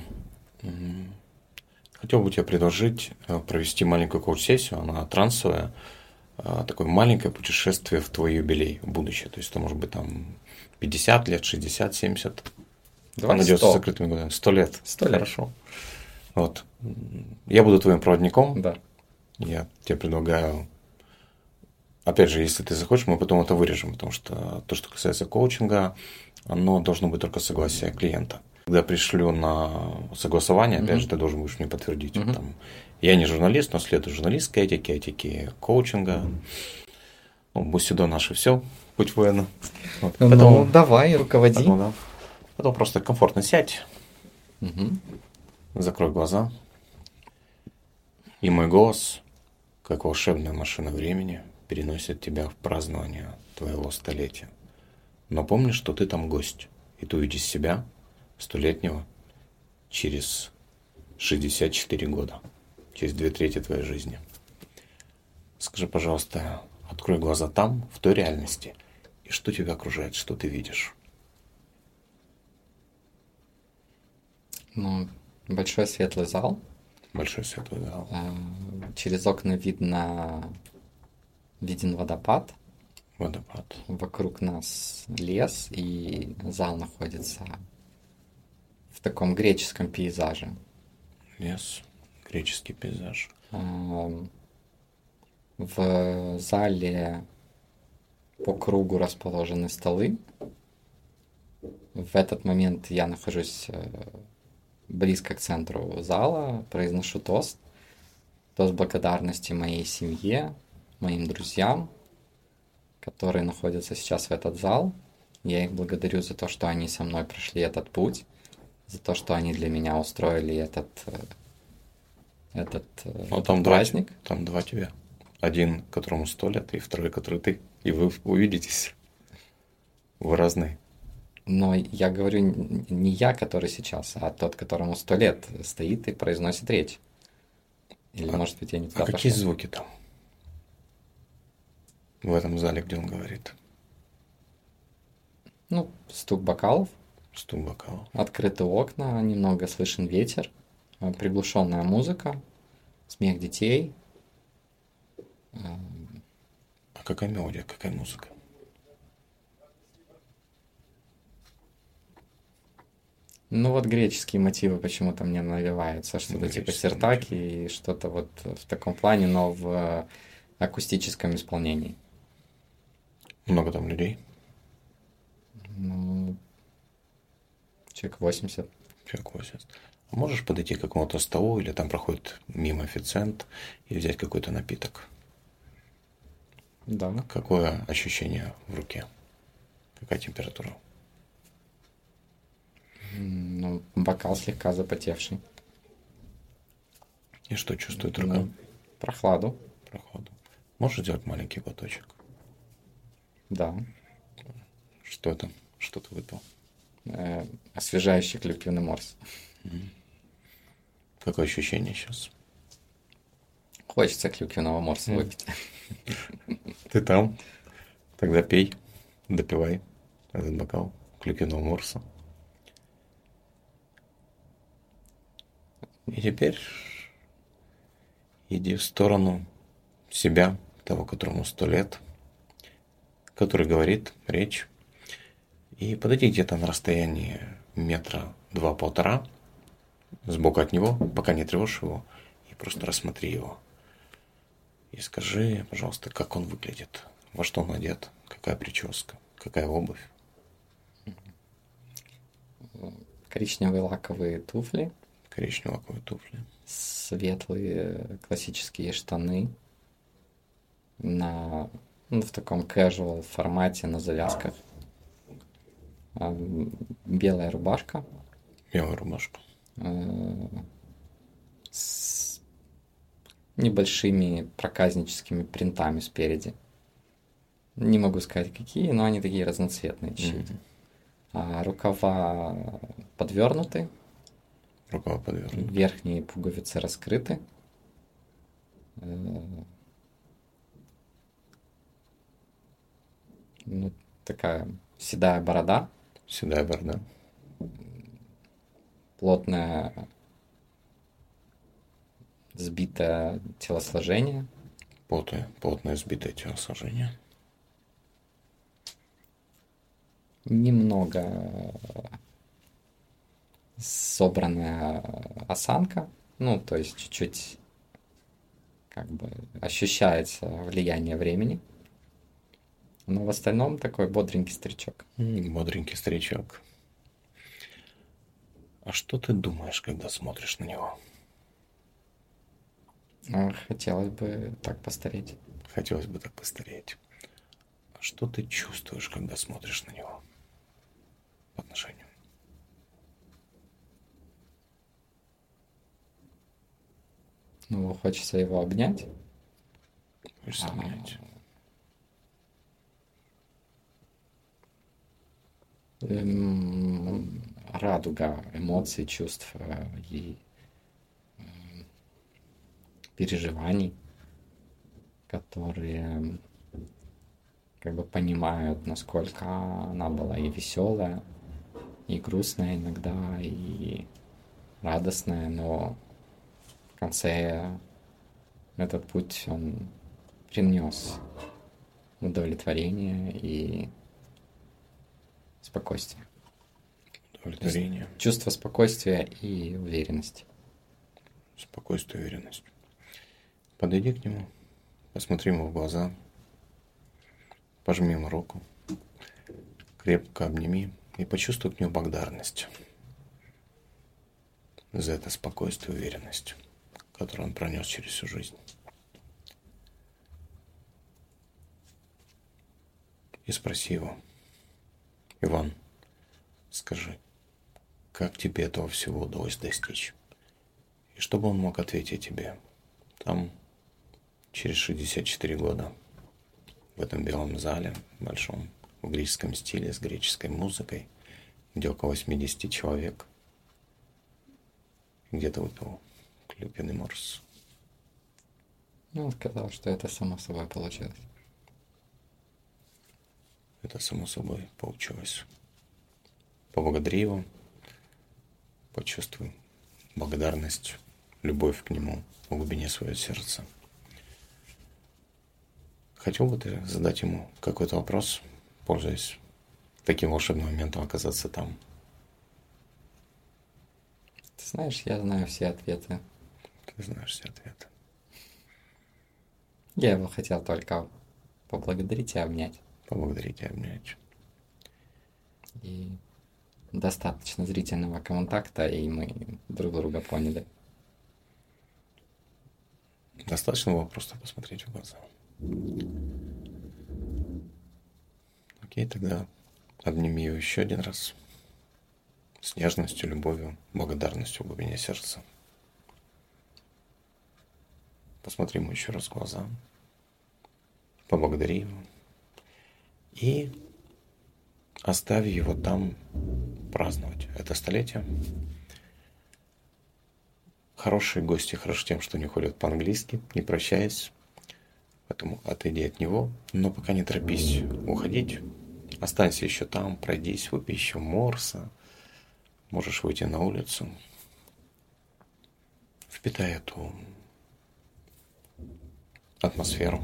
Хотел 2.03 2.21
бы 2.21 2.33
тебе 2.33 2.43
предложить 2.43 3.13
э, 3.29 3.38
провести 3.38 3.85
маленькую 3.85 4.21
коуч-сессию, 4.21 4.81
она 4.81 5.07
трансовая, 5.07 5.73
э, 6.38 6.65
такое 6.67 6.88
маленькое 6.88 7.33
путешествие 7.33 8.01
в 8.01 8.09
твой 8.09 8.35
юбилей, 8.35 8.81
в 8.83 8.91
будущее. 8.91 9.31
То 9.31 9.38
есть 9.38 9.51
это 9.51 9.61
может 9.61 9.79
быть 9.79 9.93
там 9.93 10.27
50 10.81 11.29
лет, 11.29 11.45
60, 11.45 11.95
70. 11.95 12.53
Давай 13.17 13.37
Она 13.37 13.45
100. 13.45 13.57
с 13.57 13.73
закрытыми 13.73 14.09
глазами. 14.09 14.31
100 14.31 14.51
лет. 14.51 14.81
100 14.83 15.05
лет. 15.05 15.15
Хорошо. 15.15 15.53
Вот. 16.35 16.65
Я 17.47 17.62
буду 17.62 17.79
твоим 17.79 18.01
проводником. 18.01 18.61
Да. 18.61 18.75
Я 19.38 19.69
тебе 19.85 19.97
предлагаю 19.97 20.67
Опять 22.05 22.31
же, 22.31 22.41
если 22.41 22.65
ты 22.65 22.75
захочешь, 22.75 23.07
мы 23.07 23.17
потом 23.17 23.41
это 23.41 23.55
вырежем, 23.55 23.93
потому 23.93 24.11
что 24.11 24.65
то, 24.67 24.75
что 24.75 24.88
касается 24.91 25.25
коучинга, 25.25 25.95
оно 26.47 26.81
должно 26.81 27.07
быть 27.07 27.21
только 27.21 27.38
согласие 27.38 27.93
клиента. 27.93 28.41
Когда 28.64 28.83
пришлю 28.83 29.33
на 29.33 29.96
согласование, 30.14 30.79
опять 30.79 30.96
mm-hmm. 30.96 31.01
же, 31.01 31.09
ты 31.09 31.16
должен 31.16 31.40
будешь 31.40 31.59
мне 31.59 31.68
подтвердить. 31.68 32.16
Mm-hmm. 32.16 32.35
Там, 32.35 32.55
я 33.01 33.16
не 33.16 33.27
журналист, 33.27 33.72
но 33.72 33.79
следую 33.79 34.14
журналистской 34.14 34.64
этике, 34.64 34.94
этике 34.94 35.53
коучинга. 35.61 36.22
Ну, 37.55 37.64
Бусидо 37.64 38.07
наше 38.07 38.35
все, 38.35 38.62
путь 38.96 39.16
воина. 39.16 39.46
Вот. 40.01 40.14
Ну, 40.18 40.29
Поэтому, 40.29 40.64
давай, 40.66 41.14
руководи. 41.16 41.57
Поэтому, 41.57 41.77
да. 41.77 41.92
Потом 42.57 42.75
просто 42.75 43.01
комфортно 43.01 43.42
сядь, 43.42 43.85
mm-hmm. 44.61 44.96
закрой 45.75 46.11
глаза. 46.11 46.51
И 48.40 48.51
мой 48.51 48.68
голос, 48.68 49.20
как 49.83 50.05
волшебная 50.05 50.53
машина 50.53 50.90
времени– 50.90 51.40
переносит 51.72 52.20
тебя 52.20 52.51
в 52.51 52.55
празднование 52.57 53.31
твоего 53.55 53.90
столетия. 53.90 54.51
Но 55.31 55.42
помни, 55.42 55.72
что 55.72 55.94
ты 55.94 56.05
там 56.05 56.29
гость, 56.29 56.68
и 56.98 57.07
ты 57.07 57.16
увидишь 57.16 57.44
себя, 57.44 57.83
столетнего, 58.42 59.07
через 59.88 60.50
64 61.18 62.07
года, 62.09 62.40
через 62.94 63.14
две 63.14 63.31
трети 63.31 63.61
твоей 63.61 63.83
жизни. 63.83 64.18
Скажи, 65.59 65.87
пожалуйста, 65.87 66.62
открой 66.90 67.18
глаза 67.18 67.48
там, 67.48 67.88
в 67.92 68.00
той 68.00 68.14
реальности, 68.14 68.74
и 69.24 69.31
что 69.31 69.52
тебя 69.52 69.74
окружает, 69.74 70.14
что 70.14 70.35
ты 70.35 70.48
видишь? 70.48 70.94
Ну, 74.74 75.09
большой 75.48 75.87
светлый 75.87 76.26
зал. 76.26 76.59
Большой 77.12 77.44
светлый 77.44 77.83
зал. 77.83 78.09
Э, 78.11 78.92
через 78.96 79.26
окна 79.26 79.52
видно 79.52 80.50
виден 81.61 81.94
водопад. 81.94 82.55
Водопад. 83.18 83.76
Вокруг 83.87 84.40
нас 84.40 85.05
лес, 85.09 85.68
и 85.70 86.35
зал 86.42 86.78
находится 86.78 87.44
таком 89.03 89.35
греческом 89.35 89.88
пейзаже. 89.88 90.55
Лес, 91.38 91.83
греческий 92.29 92.73
пейзаж. 92.73 93.31
В 95.59 96.38
зале 96.38 97.25
по 98.45 98.55
кругу 98.55 98.99
расположены 98.99 99.69
столы. 99.69 100.17
В 101.95 102.17
этот 102.17 102.45
момент 102.45 102.91
я 102.91 103.07
нахожусь 103.07 103.67
э, 103.69 103.91
близко 104.88 105.35
к 105.35 105.41
центру 105.41 106.03
зала, 106.03 106.65
произношу 106.71 107.21
тост. 107.21 107.59
Тост 108.57 108.75
благодарности 108.75 109.53
моей 109.53 109.85
семье, 109.85 110.55
моим 111.01 111.27
друзьям, 111.27 111.91
которые 113.01 113.45
находятся 113.45 113.95
сейчас 113.95 114.27
в 114.27 114.31
этот 114.33 114.59
зал. 114.59 114.93
Я 115.45 115.65
их 115.65 115.73
благодарю 115.73 116.23
за 116.23 116.35
то, 116.35 116.49
что 116.49 116.69
они 116.69 116.88
со 116.88 117.05
мной 117.05 117.25
прошли 117.25 117.62
этот 117.62 117.91
путь, 117.91 118.25
за 118.92 118.98
то, 118.98 119.14
что 119.14 119.35
они 119.35 119.52
для 119.55 119.68
меня 119.70 119.98
устроили 119.98 120.55
этот, 120.55 120.87
э, 121.07 121.18
этот 122.52 122.85
э, 123.05 123.26
ну, 123.31 123.42
там 123.42 123.64
праздник. 123.64 124.09
Два, 124.09 124.16
там 124.24 124.44
два 124.44 124.62
тебя. 124.62 124.90
Один, 125.40 125.83
которому 125.90 126.26
сто 126.26 126.50
лет, 126.50 126.72
и 126.74 126.78
второй, 126.78 127.11
который 127.11 127.40
ты. 127.40 127.61
И 127.83 127.90
вы 127.90 128.12
увидитесь. 128.24 128.94
Вы 130.20 130.37
разные. 130.37 130.78
Но 131.46 131.74
я 131.74 132.11
говорю 132.11 132.40
не 132.88 133.11
я, 133.11 133.35
который 133.35 133.68
сейчас, 133.68 134.14
а 134.16 134.31
тот, 134.31 134.55
которому 134.55 134.94
сто 134.94 135.16
лет 135.16 135.44
стоит 135.64 136.07
и 136.07 136.12
произносит 136.12 136.70
речь. 136.70 137.00
Или, 138.12 138.28
а, 138.28 138.37
может 138.37 138.59
быть, 138.59 138.72
я 138.74 138.78
не 138.78 138.88
туда 138.88 139.02
А 139.02 139.07
пошел. 139.07 139.16
какие 139.16 139.33
звуки 139.33 139.66
там? 139.66 139.87
в 142.22 142.33
этом 142.35 142.59
зале, 142.59 142.83
где 142.83 142.96
он 142.96 143.07
говорит? 143.07 143.52
Ну, 145.70 145.90
стук 146.09 146.42
бокалов. 146.42 146.88
Стук 147.35 147.64
бокалов. 147.64 148.09
Открытые 148.12 148.66
окна, 148.68 149.21
немного 149.23 149.66
слышен 149.66 150.07
ветер, 150.07 150.51
э, 151.01 151.12
приглушенная 151.12 151.83
музыка, 151.83 152.40
смех 153.09 153.38
детей. 153.38 153.95
А 155.53 157.03
какая 157.05 157.29
мелодия, 157.29 157.62
какая 157.62 157.92
музыка? 157.92 158.29
Ну 163.55 163.73
вот 163.73 163.85
греческие 163.85 164.40
мотивы 164.40 164.79
почему-то 164.79 165.25
мне 165.25 165.42
навеваются, 165.42 166.18
что-то 166.18 166.49
типа 166.49 166.73
сертаки 166.73 167.35
и 167.35 167.68
что-то 167.68 168.09
вот 168.09 168.31
в 168.45 168.64
таком 168.66 168.95
плане, 168.95 169.27
но 169.27 169.53
в 169.53 170.09
акустическом 170.59 171.35
исполнении. 171.35 171.97
Много 173.45 173.71
там 173.71 173.88
людей? 173.88 174.18
Ну, 175.77 176.37
человек 178.03 178.21
80. 178.21 178.69
Человек 179.07 179.35
80. 179.35 179.67
Можешь 180.11 180.45
подойти 180.45 180.75
к 180.75 180.81
какому-то 180.81 181.19
столу, 181.19 181.61
или 181.61 181.73
там 181.73 181.88
проходит 181.88 182.41
мимо 182.49 182.85
официант, 182.85 183.47
и 183.88 183.97
взять 183.97 184.17
какой-то 184.17 184.51
напиток? 184.51 185.09
Да. 186.87 187.15
Какое 187.29 187.85
ощущение 187.87 188.55
в 188.67 188.75
руке? 188.75 189.07
Какая 190.01 190.19
температура? 190.19 190.77
Ну, 193.15 193.83
бокал 193.95 194.35
слегка 194.37 194.73
запотевший. 194.73 195.41
И 197.49 197.55
что 197.55 197.77
чувствует 197.77 198.19
рука? 198.19 198.35
Ну, 198.35 198.53
прохладу. 198.99 199.57
Прохладу. 199.91 200.31
Можешь 200.79 201.01
сделать 201.01 201.25
маленький 201.27 201.61
глоточек? 201.61 202.07
Да. 203.49 203.75
Что 205.05 205.31
это? 205.31 205.49
Что 205.79 206.01
ты 206.01 206.15
выпил? 206.15 206.43
Э, 207.05 207.47
освежающий 207.75 208.38
клюквенный 208.38 208.83
морс. 208.83 209.17
Какое 211.21 211.47
ощущение 211.47 211.95
сейчас? 211.95 212.31
Хочется 213.87 214.31
клюквенного 214.31 214.81
морса 214.81 215.12
выпить. 215.12 215.45
Ты 216.91 217.01
там? 217.01 217.37
Тогда 218.17 218.43
пей, 218.43 218.73
допивай 219.29 219.81
этот 220.33 220.55
бокал 220.57 220.93
клюквенного 221.21 221.61
морса. 221.61 222.01
И 226.07 226.21
теперь 226.21 226.59
иди 228.49 228.77
в 228.77 228.83
сторону 228.83 229.45
себя, 230.11 230.57
того, 230.85 231.05
которому 231.05 231.45
сто 231.45 231.67
лет, 231.67 232.01
который 233.35 233.67
говорит 233.67 234.12
речь, 234.27 234.69
и 235.83 235.97
подойди 235.97 236.31
где-то 236.31 236.57
на 236.57 236.68
расстоянии 236.68 237.40
метра 237.75 238.33
два-полтора, 238.53 239.27
сбоку 240.27 240.61
от 240.61 240.73
него, 240.73 240.95
пока 241.16 241.33
не 241.33 241.45
трешь 241.45 241.83
его, 241.83 242.05
и 242.49 242.55
просто 242.55 242.87
рассмотри 242.87 243.33
его. 243.33 243.59
И 244.92 245.01
скажи, 245.01 245.66
пожалуйста, 245.71 246.11
как 246.11 246.37
он 246.37 246.45
выглядит, 246.45 247.05
во 247.33 247.42
что 247.42 247.62
он 247.62 247.73
одет, 247.73 248.11
какая 248.29 248.55
прическа, 248.55 249.18
какая 249.37 249.66
обувь. 249.66 249.99
Коричневые 253.29 253.83
лаковые 253.83 254.38
туфли, 254.38 254.92
Коричневые 255.31 255.79
лаковые 255.79 256.03
туфли. 256.03 256.38
светлые 256.64 258.18
классические 258.29 258.92
штаны 258.92 259.49
на 260.99 261.71
ну, 262.11 262.21
в 262.21 262.31
таком 262.31 262.61
casual 262.61 263.23
формате 263.23 263.87
на 263.87 263.99
завязках. 263.99 264.55
А, 264.55 264.72
Белая 266.14 267.51
рубашка 267.51 268.05
Белая 268.72 268.96
рубашка. 268.96 269.40
э, 269.77 270.46
с 271.70 272.40
небольшими 273.57 274.48
проказническими 274.57 275.42
принтами 275.42 276.01
спереди. 276.01 276.55
Не 277.77 277.98
могу 277.98 278.20
сказать 278.20 278.53
какие, 278.53 278.90
но 278.92 279.05
они 279.05 279.20
такие 279.20 279.44
разноцветные 279.44 280.14
чуть. 280.14 280.48
А 281.33 281.62
рукава 281.64 282.81
подвернуты, 283.16 283.88
Рукава 284.90 285.18
подвернута. 285.18 285.57
верхние 285.72 286.22
пуговицы 286.22 286.79
раскрыты. 286.81 287.40
Э, 288.96 289.40
Ну, 293.64 293.92
такая 294.25 294.68
седая 294.98 295.40
борода, 295.40 295.88
Седая 296.33 296.64
борода. 296.64 296.99
плотное 299.18 299.92
сбитое 302.55 303.38
телосложение, 303.59 304.47
Плотное, 305.09 305.47
плотное 305.61 305.95
сбитое 305.95 306.33
телосложение. 306.33 307.11
немного 310.47 311.75
собранная 313.77 315.05
осанка, 315.49 316.09
ну, 316.38 316.59
то 316.59 316.77
есть 316.77 316.97
чуть-чуть 316.97 317.59
как 318.88 319.07
бы 319.07 319.29
ощущается 319.61 320.47
влияние 320.47 321.18
времени. 321.18 321.61
Но 323.07 323.25
в 323.25 323.31
остальном 323.31 323.79
такой 323.79 324.09
бодренький 324.09 324.55
старичок. 324.55 325.05
Бодренький 325.17 325.97
старичок. 325.97 326.61
А 328.85 328.93
что 328.93 329.19
ты 329.19 329.33
думаешь, 329.33 329.81
когда 329.81 330.09
смотришь 330.09 330.59
на 330.59 330.65
него? 330.65 330.99
А, 333.33 333.53
Хотелось 333.69 334.09
бы 334.11 334.55
так 334.62 334.81
постареть. 334.83 335.37
Хотелось 335.75 336.07
бы 336.07 336.19
так 336.19 336.33
постареть. 336.33 336.97
А 337.95 337.99
что 338.03 338.27
ты 338.27 338.45
чувствуешь, 338.47 339.09
когда 339.09 339.37
смотришь 339.37 339.85
на 339.87 339.93
него? 339.93 340.23
По 341.55 341.62
отношению. 341.62 342.07
Ну, 347.69 347.95
хочется 347.95 348.38
его 348.38 348.61
обнять. 348.61 349.07
Хочется 350.45 350.67
А. 350.67 350.71
обнять. 350.73 351.19
Радуга 357.73 358.45
эмоций, 358.53 359.07
чувств 359.07 359.51
э, 359.55 359.87
и 360.11 360.37
м, 361.38 361.87
переживаний, 363.17 363.95
которые 365.29 366.38
как 367.81 367.95
бы 367.95 368.05
понимают, 368.05 368.87
насколько 368.87 369.45
она 369.45 370.09
была 370.09 370.38
и 370.38 370.49
веселая, 370.49 371.23
и 372.07 372.19
грустная 372.19 372.77
иногда, 372.77 373.38
и 373.41 374.07
радостная, 374.83 375.49
но 375.49 375.97
в 376.95 376.99
конце 376.99 377.79
этот 378.77 379.07
путь 379.07 379.45
он 379.49 379.88
принес 380.51 381.19
удовлетворение 382.21 383.33
и 383.33 383.88
спокойствие. 385.73 386.27
Удовлетворение, 387.41 388.07
Чувство 388.19 388.51
спокойствия 388.51 389.23
и 389.23 389.75
уверенности. 389.75 390.45
спокойствие, 391.57 392.23
уверенность. 392.23 392.63
Подойди 393.79 394.13
к 394.13 394.23
нему, 394.23 394.47
посмотри 395.15 395.51
ему 395.51 395.69
в 395.69 395.73
глаза, 395.73 396.15
пожми 397.85 398.13
ему 398.13 398.29
руку, 398.29 398.63
крепко 399.97 400.45
обними 400.45 400.93
и 401.17 401.25
почувствуй 401.25 401.73
к 401.73 401.81
нему 401.81 401.91
благодарность 401.91 402.69
за 404.93 405.13
это 405.13 405.31
спокойствие 405.31 405.97
и 405.97 406.01
уверенность, 406.01 406.55
которую 407.15 407.49
он 407.49 407.55
пронес 407.55 407.87
через 407.87 408.11
всю 408.11 408.27
жизнь. 408.27 408.57
И 413.47 413.53
спроси 413.53 413.95
его, 413.95 414.19
Иван, 415.44 415.74
скажи, 416.70 417.18
как 418.12 418.38
тебе 418.38 418.64
этого 418.64 418.88
всего 418.88 419.22
удалось 419.22 419.57
достичь? 419.57 420.14
И 421.16 421.20
чтобы 421.20 421.48
он 421.48 421.59
мог 421.59 421.81
ответить 421.81 422.24
тебе, 422.24 422.57
там 423.18 423.50
через 424.52 424.76
64 424.76 425.57
года 425.57 425.92
в 426.94 427.02
этом 427.02 427.24
белом 427.24 427.59
зале, 427.59 427.92
большом, 428.20 428.70
в 429.02 429.11
греческом 429.11 429.52
стиле, 429.55 429.92
с 429.92 429.98
греческой 429.98 430.48
музыкой, 430.48 431.09
где 431.74 431.88
около 431.88 432.11
80 432.11 432.70
человек, 432.70 433.26
где-то 435.33 435.62
выпил 435.62 436.00
клюквенный 436.46 436.94
морс. 436.94 437.42
Ну, 439.12 439.26
он 439.26 439.33
сказал, 439.33 439.70
что 439.70 439.90
это 439.90 440.07
само 440.07 440.38
собой 440.38 440.68
получилось. 440.68 441.12
Это 443.83 443.99
само 443.99 444.27
собой 444.27 444.68
получилось. 444.79 445.45
Поблагодари 446.73 447.21
его, 447.21 447.45
почувствуй 448.95 449.53
благодарность, 450.14 450.97
любовь 451.42 451.83
к 451.83 451.90
нему 451.90 452.23
в 452.49 452.57
глубине 452.57 452.88
своего 452.88 453.14
сердца. 453.14 453.64
Хотел 456.16 456.47
бы 456.47 456.57
ты 456.59 456.85
задать 456.87 457.23
ему 457.23 457.51
какой-то 457.61 457.97
вопрос, 457.97 458.40
пользуясь 458.87 459.38
таким 460.05 460.31
волшебным 460.31 460.66
моментом 460.66 461.03
оказаться 461.03 461.49
там? 461.49 461.77
Ты 464.57 464.64
знаешь, 464.64 465.03
я 465.05 465.21
знаю 465.21 465.47
все 465.49 465.66
ответы. 465.66 466.21
Ты 466.87 467.03
знаешь 467.03 467.33
все 467.33 467.49
ответы. 467.49 467.87
Я 469.97 470.12
его 470.12 470.29
хотел 470.29 470.62
только 470.62 471.09
поблагодарить 471.68 472.35
и 472.37 472.38
обнять. 472.38 472.79
Поблагодарить 473.12 473.61
и 473.61 473.66
обнять. 473.66 474.16
И 475.83 476.11
достаточно 476.92 477.66
зрительного 477.66 478.20
контакта, 478.20 478.87
и 478.87 479.07
мы 479.07 479.59
друг 479.68 479.92
друга 479.92 480.22
поняли. 480.22 480.64
Достаточно 483.46 483.92
было 483.92 484.07
просто 484.07 484.38
посмотреть 484.38 484.87
в 484.87 484.92
глаза. 484.92 485.18
Окей, 488.81 489.07
тогда 489.07 489.46
обними 490.05 490.44
ее 490.44 490.57
еще 490.57 490.81
один 490.81 491.01
раз. 491.01 491.35
С 492.62 492.77
нежностью, 492.77 493.29
любовью, 493.29 493.77
благодарностью 493.92 494.64
в 494.64 494.68
глубине 494.68 494.96
сердца. 494.96 495.42
Посмотри 498.42 498.81
ему 498.81 498.90
еще 498.90 499.12
раз 499.12 499.29
в 499.29 499.35
глаза. 499.35 499.66
Поблагодари 501.29 501.81
его. 501.81 501.98
И 503.33 503.73
оставь 505.03 505.47
его 505.47 505.75
там 505.75 506.14
праздновать 506.92 507.49
это 507.57 507.75
столетие. 507.75 508.25
Хорошие 510.97 511.42
гости 511.45 511.75
хороши 511.75 512.07
тем, 512.07 512.21
что 512.21 512.38
не 512.38 512.47
ходят 512.47 512.79
по-английски, 512.79 513.40
не 513.55 513.62
прощаясь. 513.62 514.31
Поэтому 515.27 515.61
отойди 515.64 516.05
от 516.05 516.21
него, 516.21 516.51
но 516.73 516.90
пока 516.90 517.12
не 517.12 517.25
торопись 517.25 517.83
уходить. 518.07 518.61
Останься 519.21 519.64
еще 519.64 519.85
там, 519.85 520.16
пройдись, 520.16 520.71
выпей 520.71 520.95
еще 520.95 521.18
морса. 521.18 521.90
Можешь 522.90 523.23
выйти 523.23 523.45
на 523.45 523.61
улицу. 523.61 524.09
Впитай 526.29 526.73
эту 526.73 527.12
атмосферу. 529.61 530.23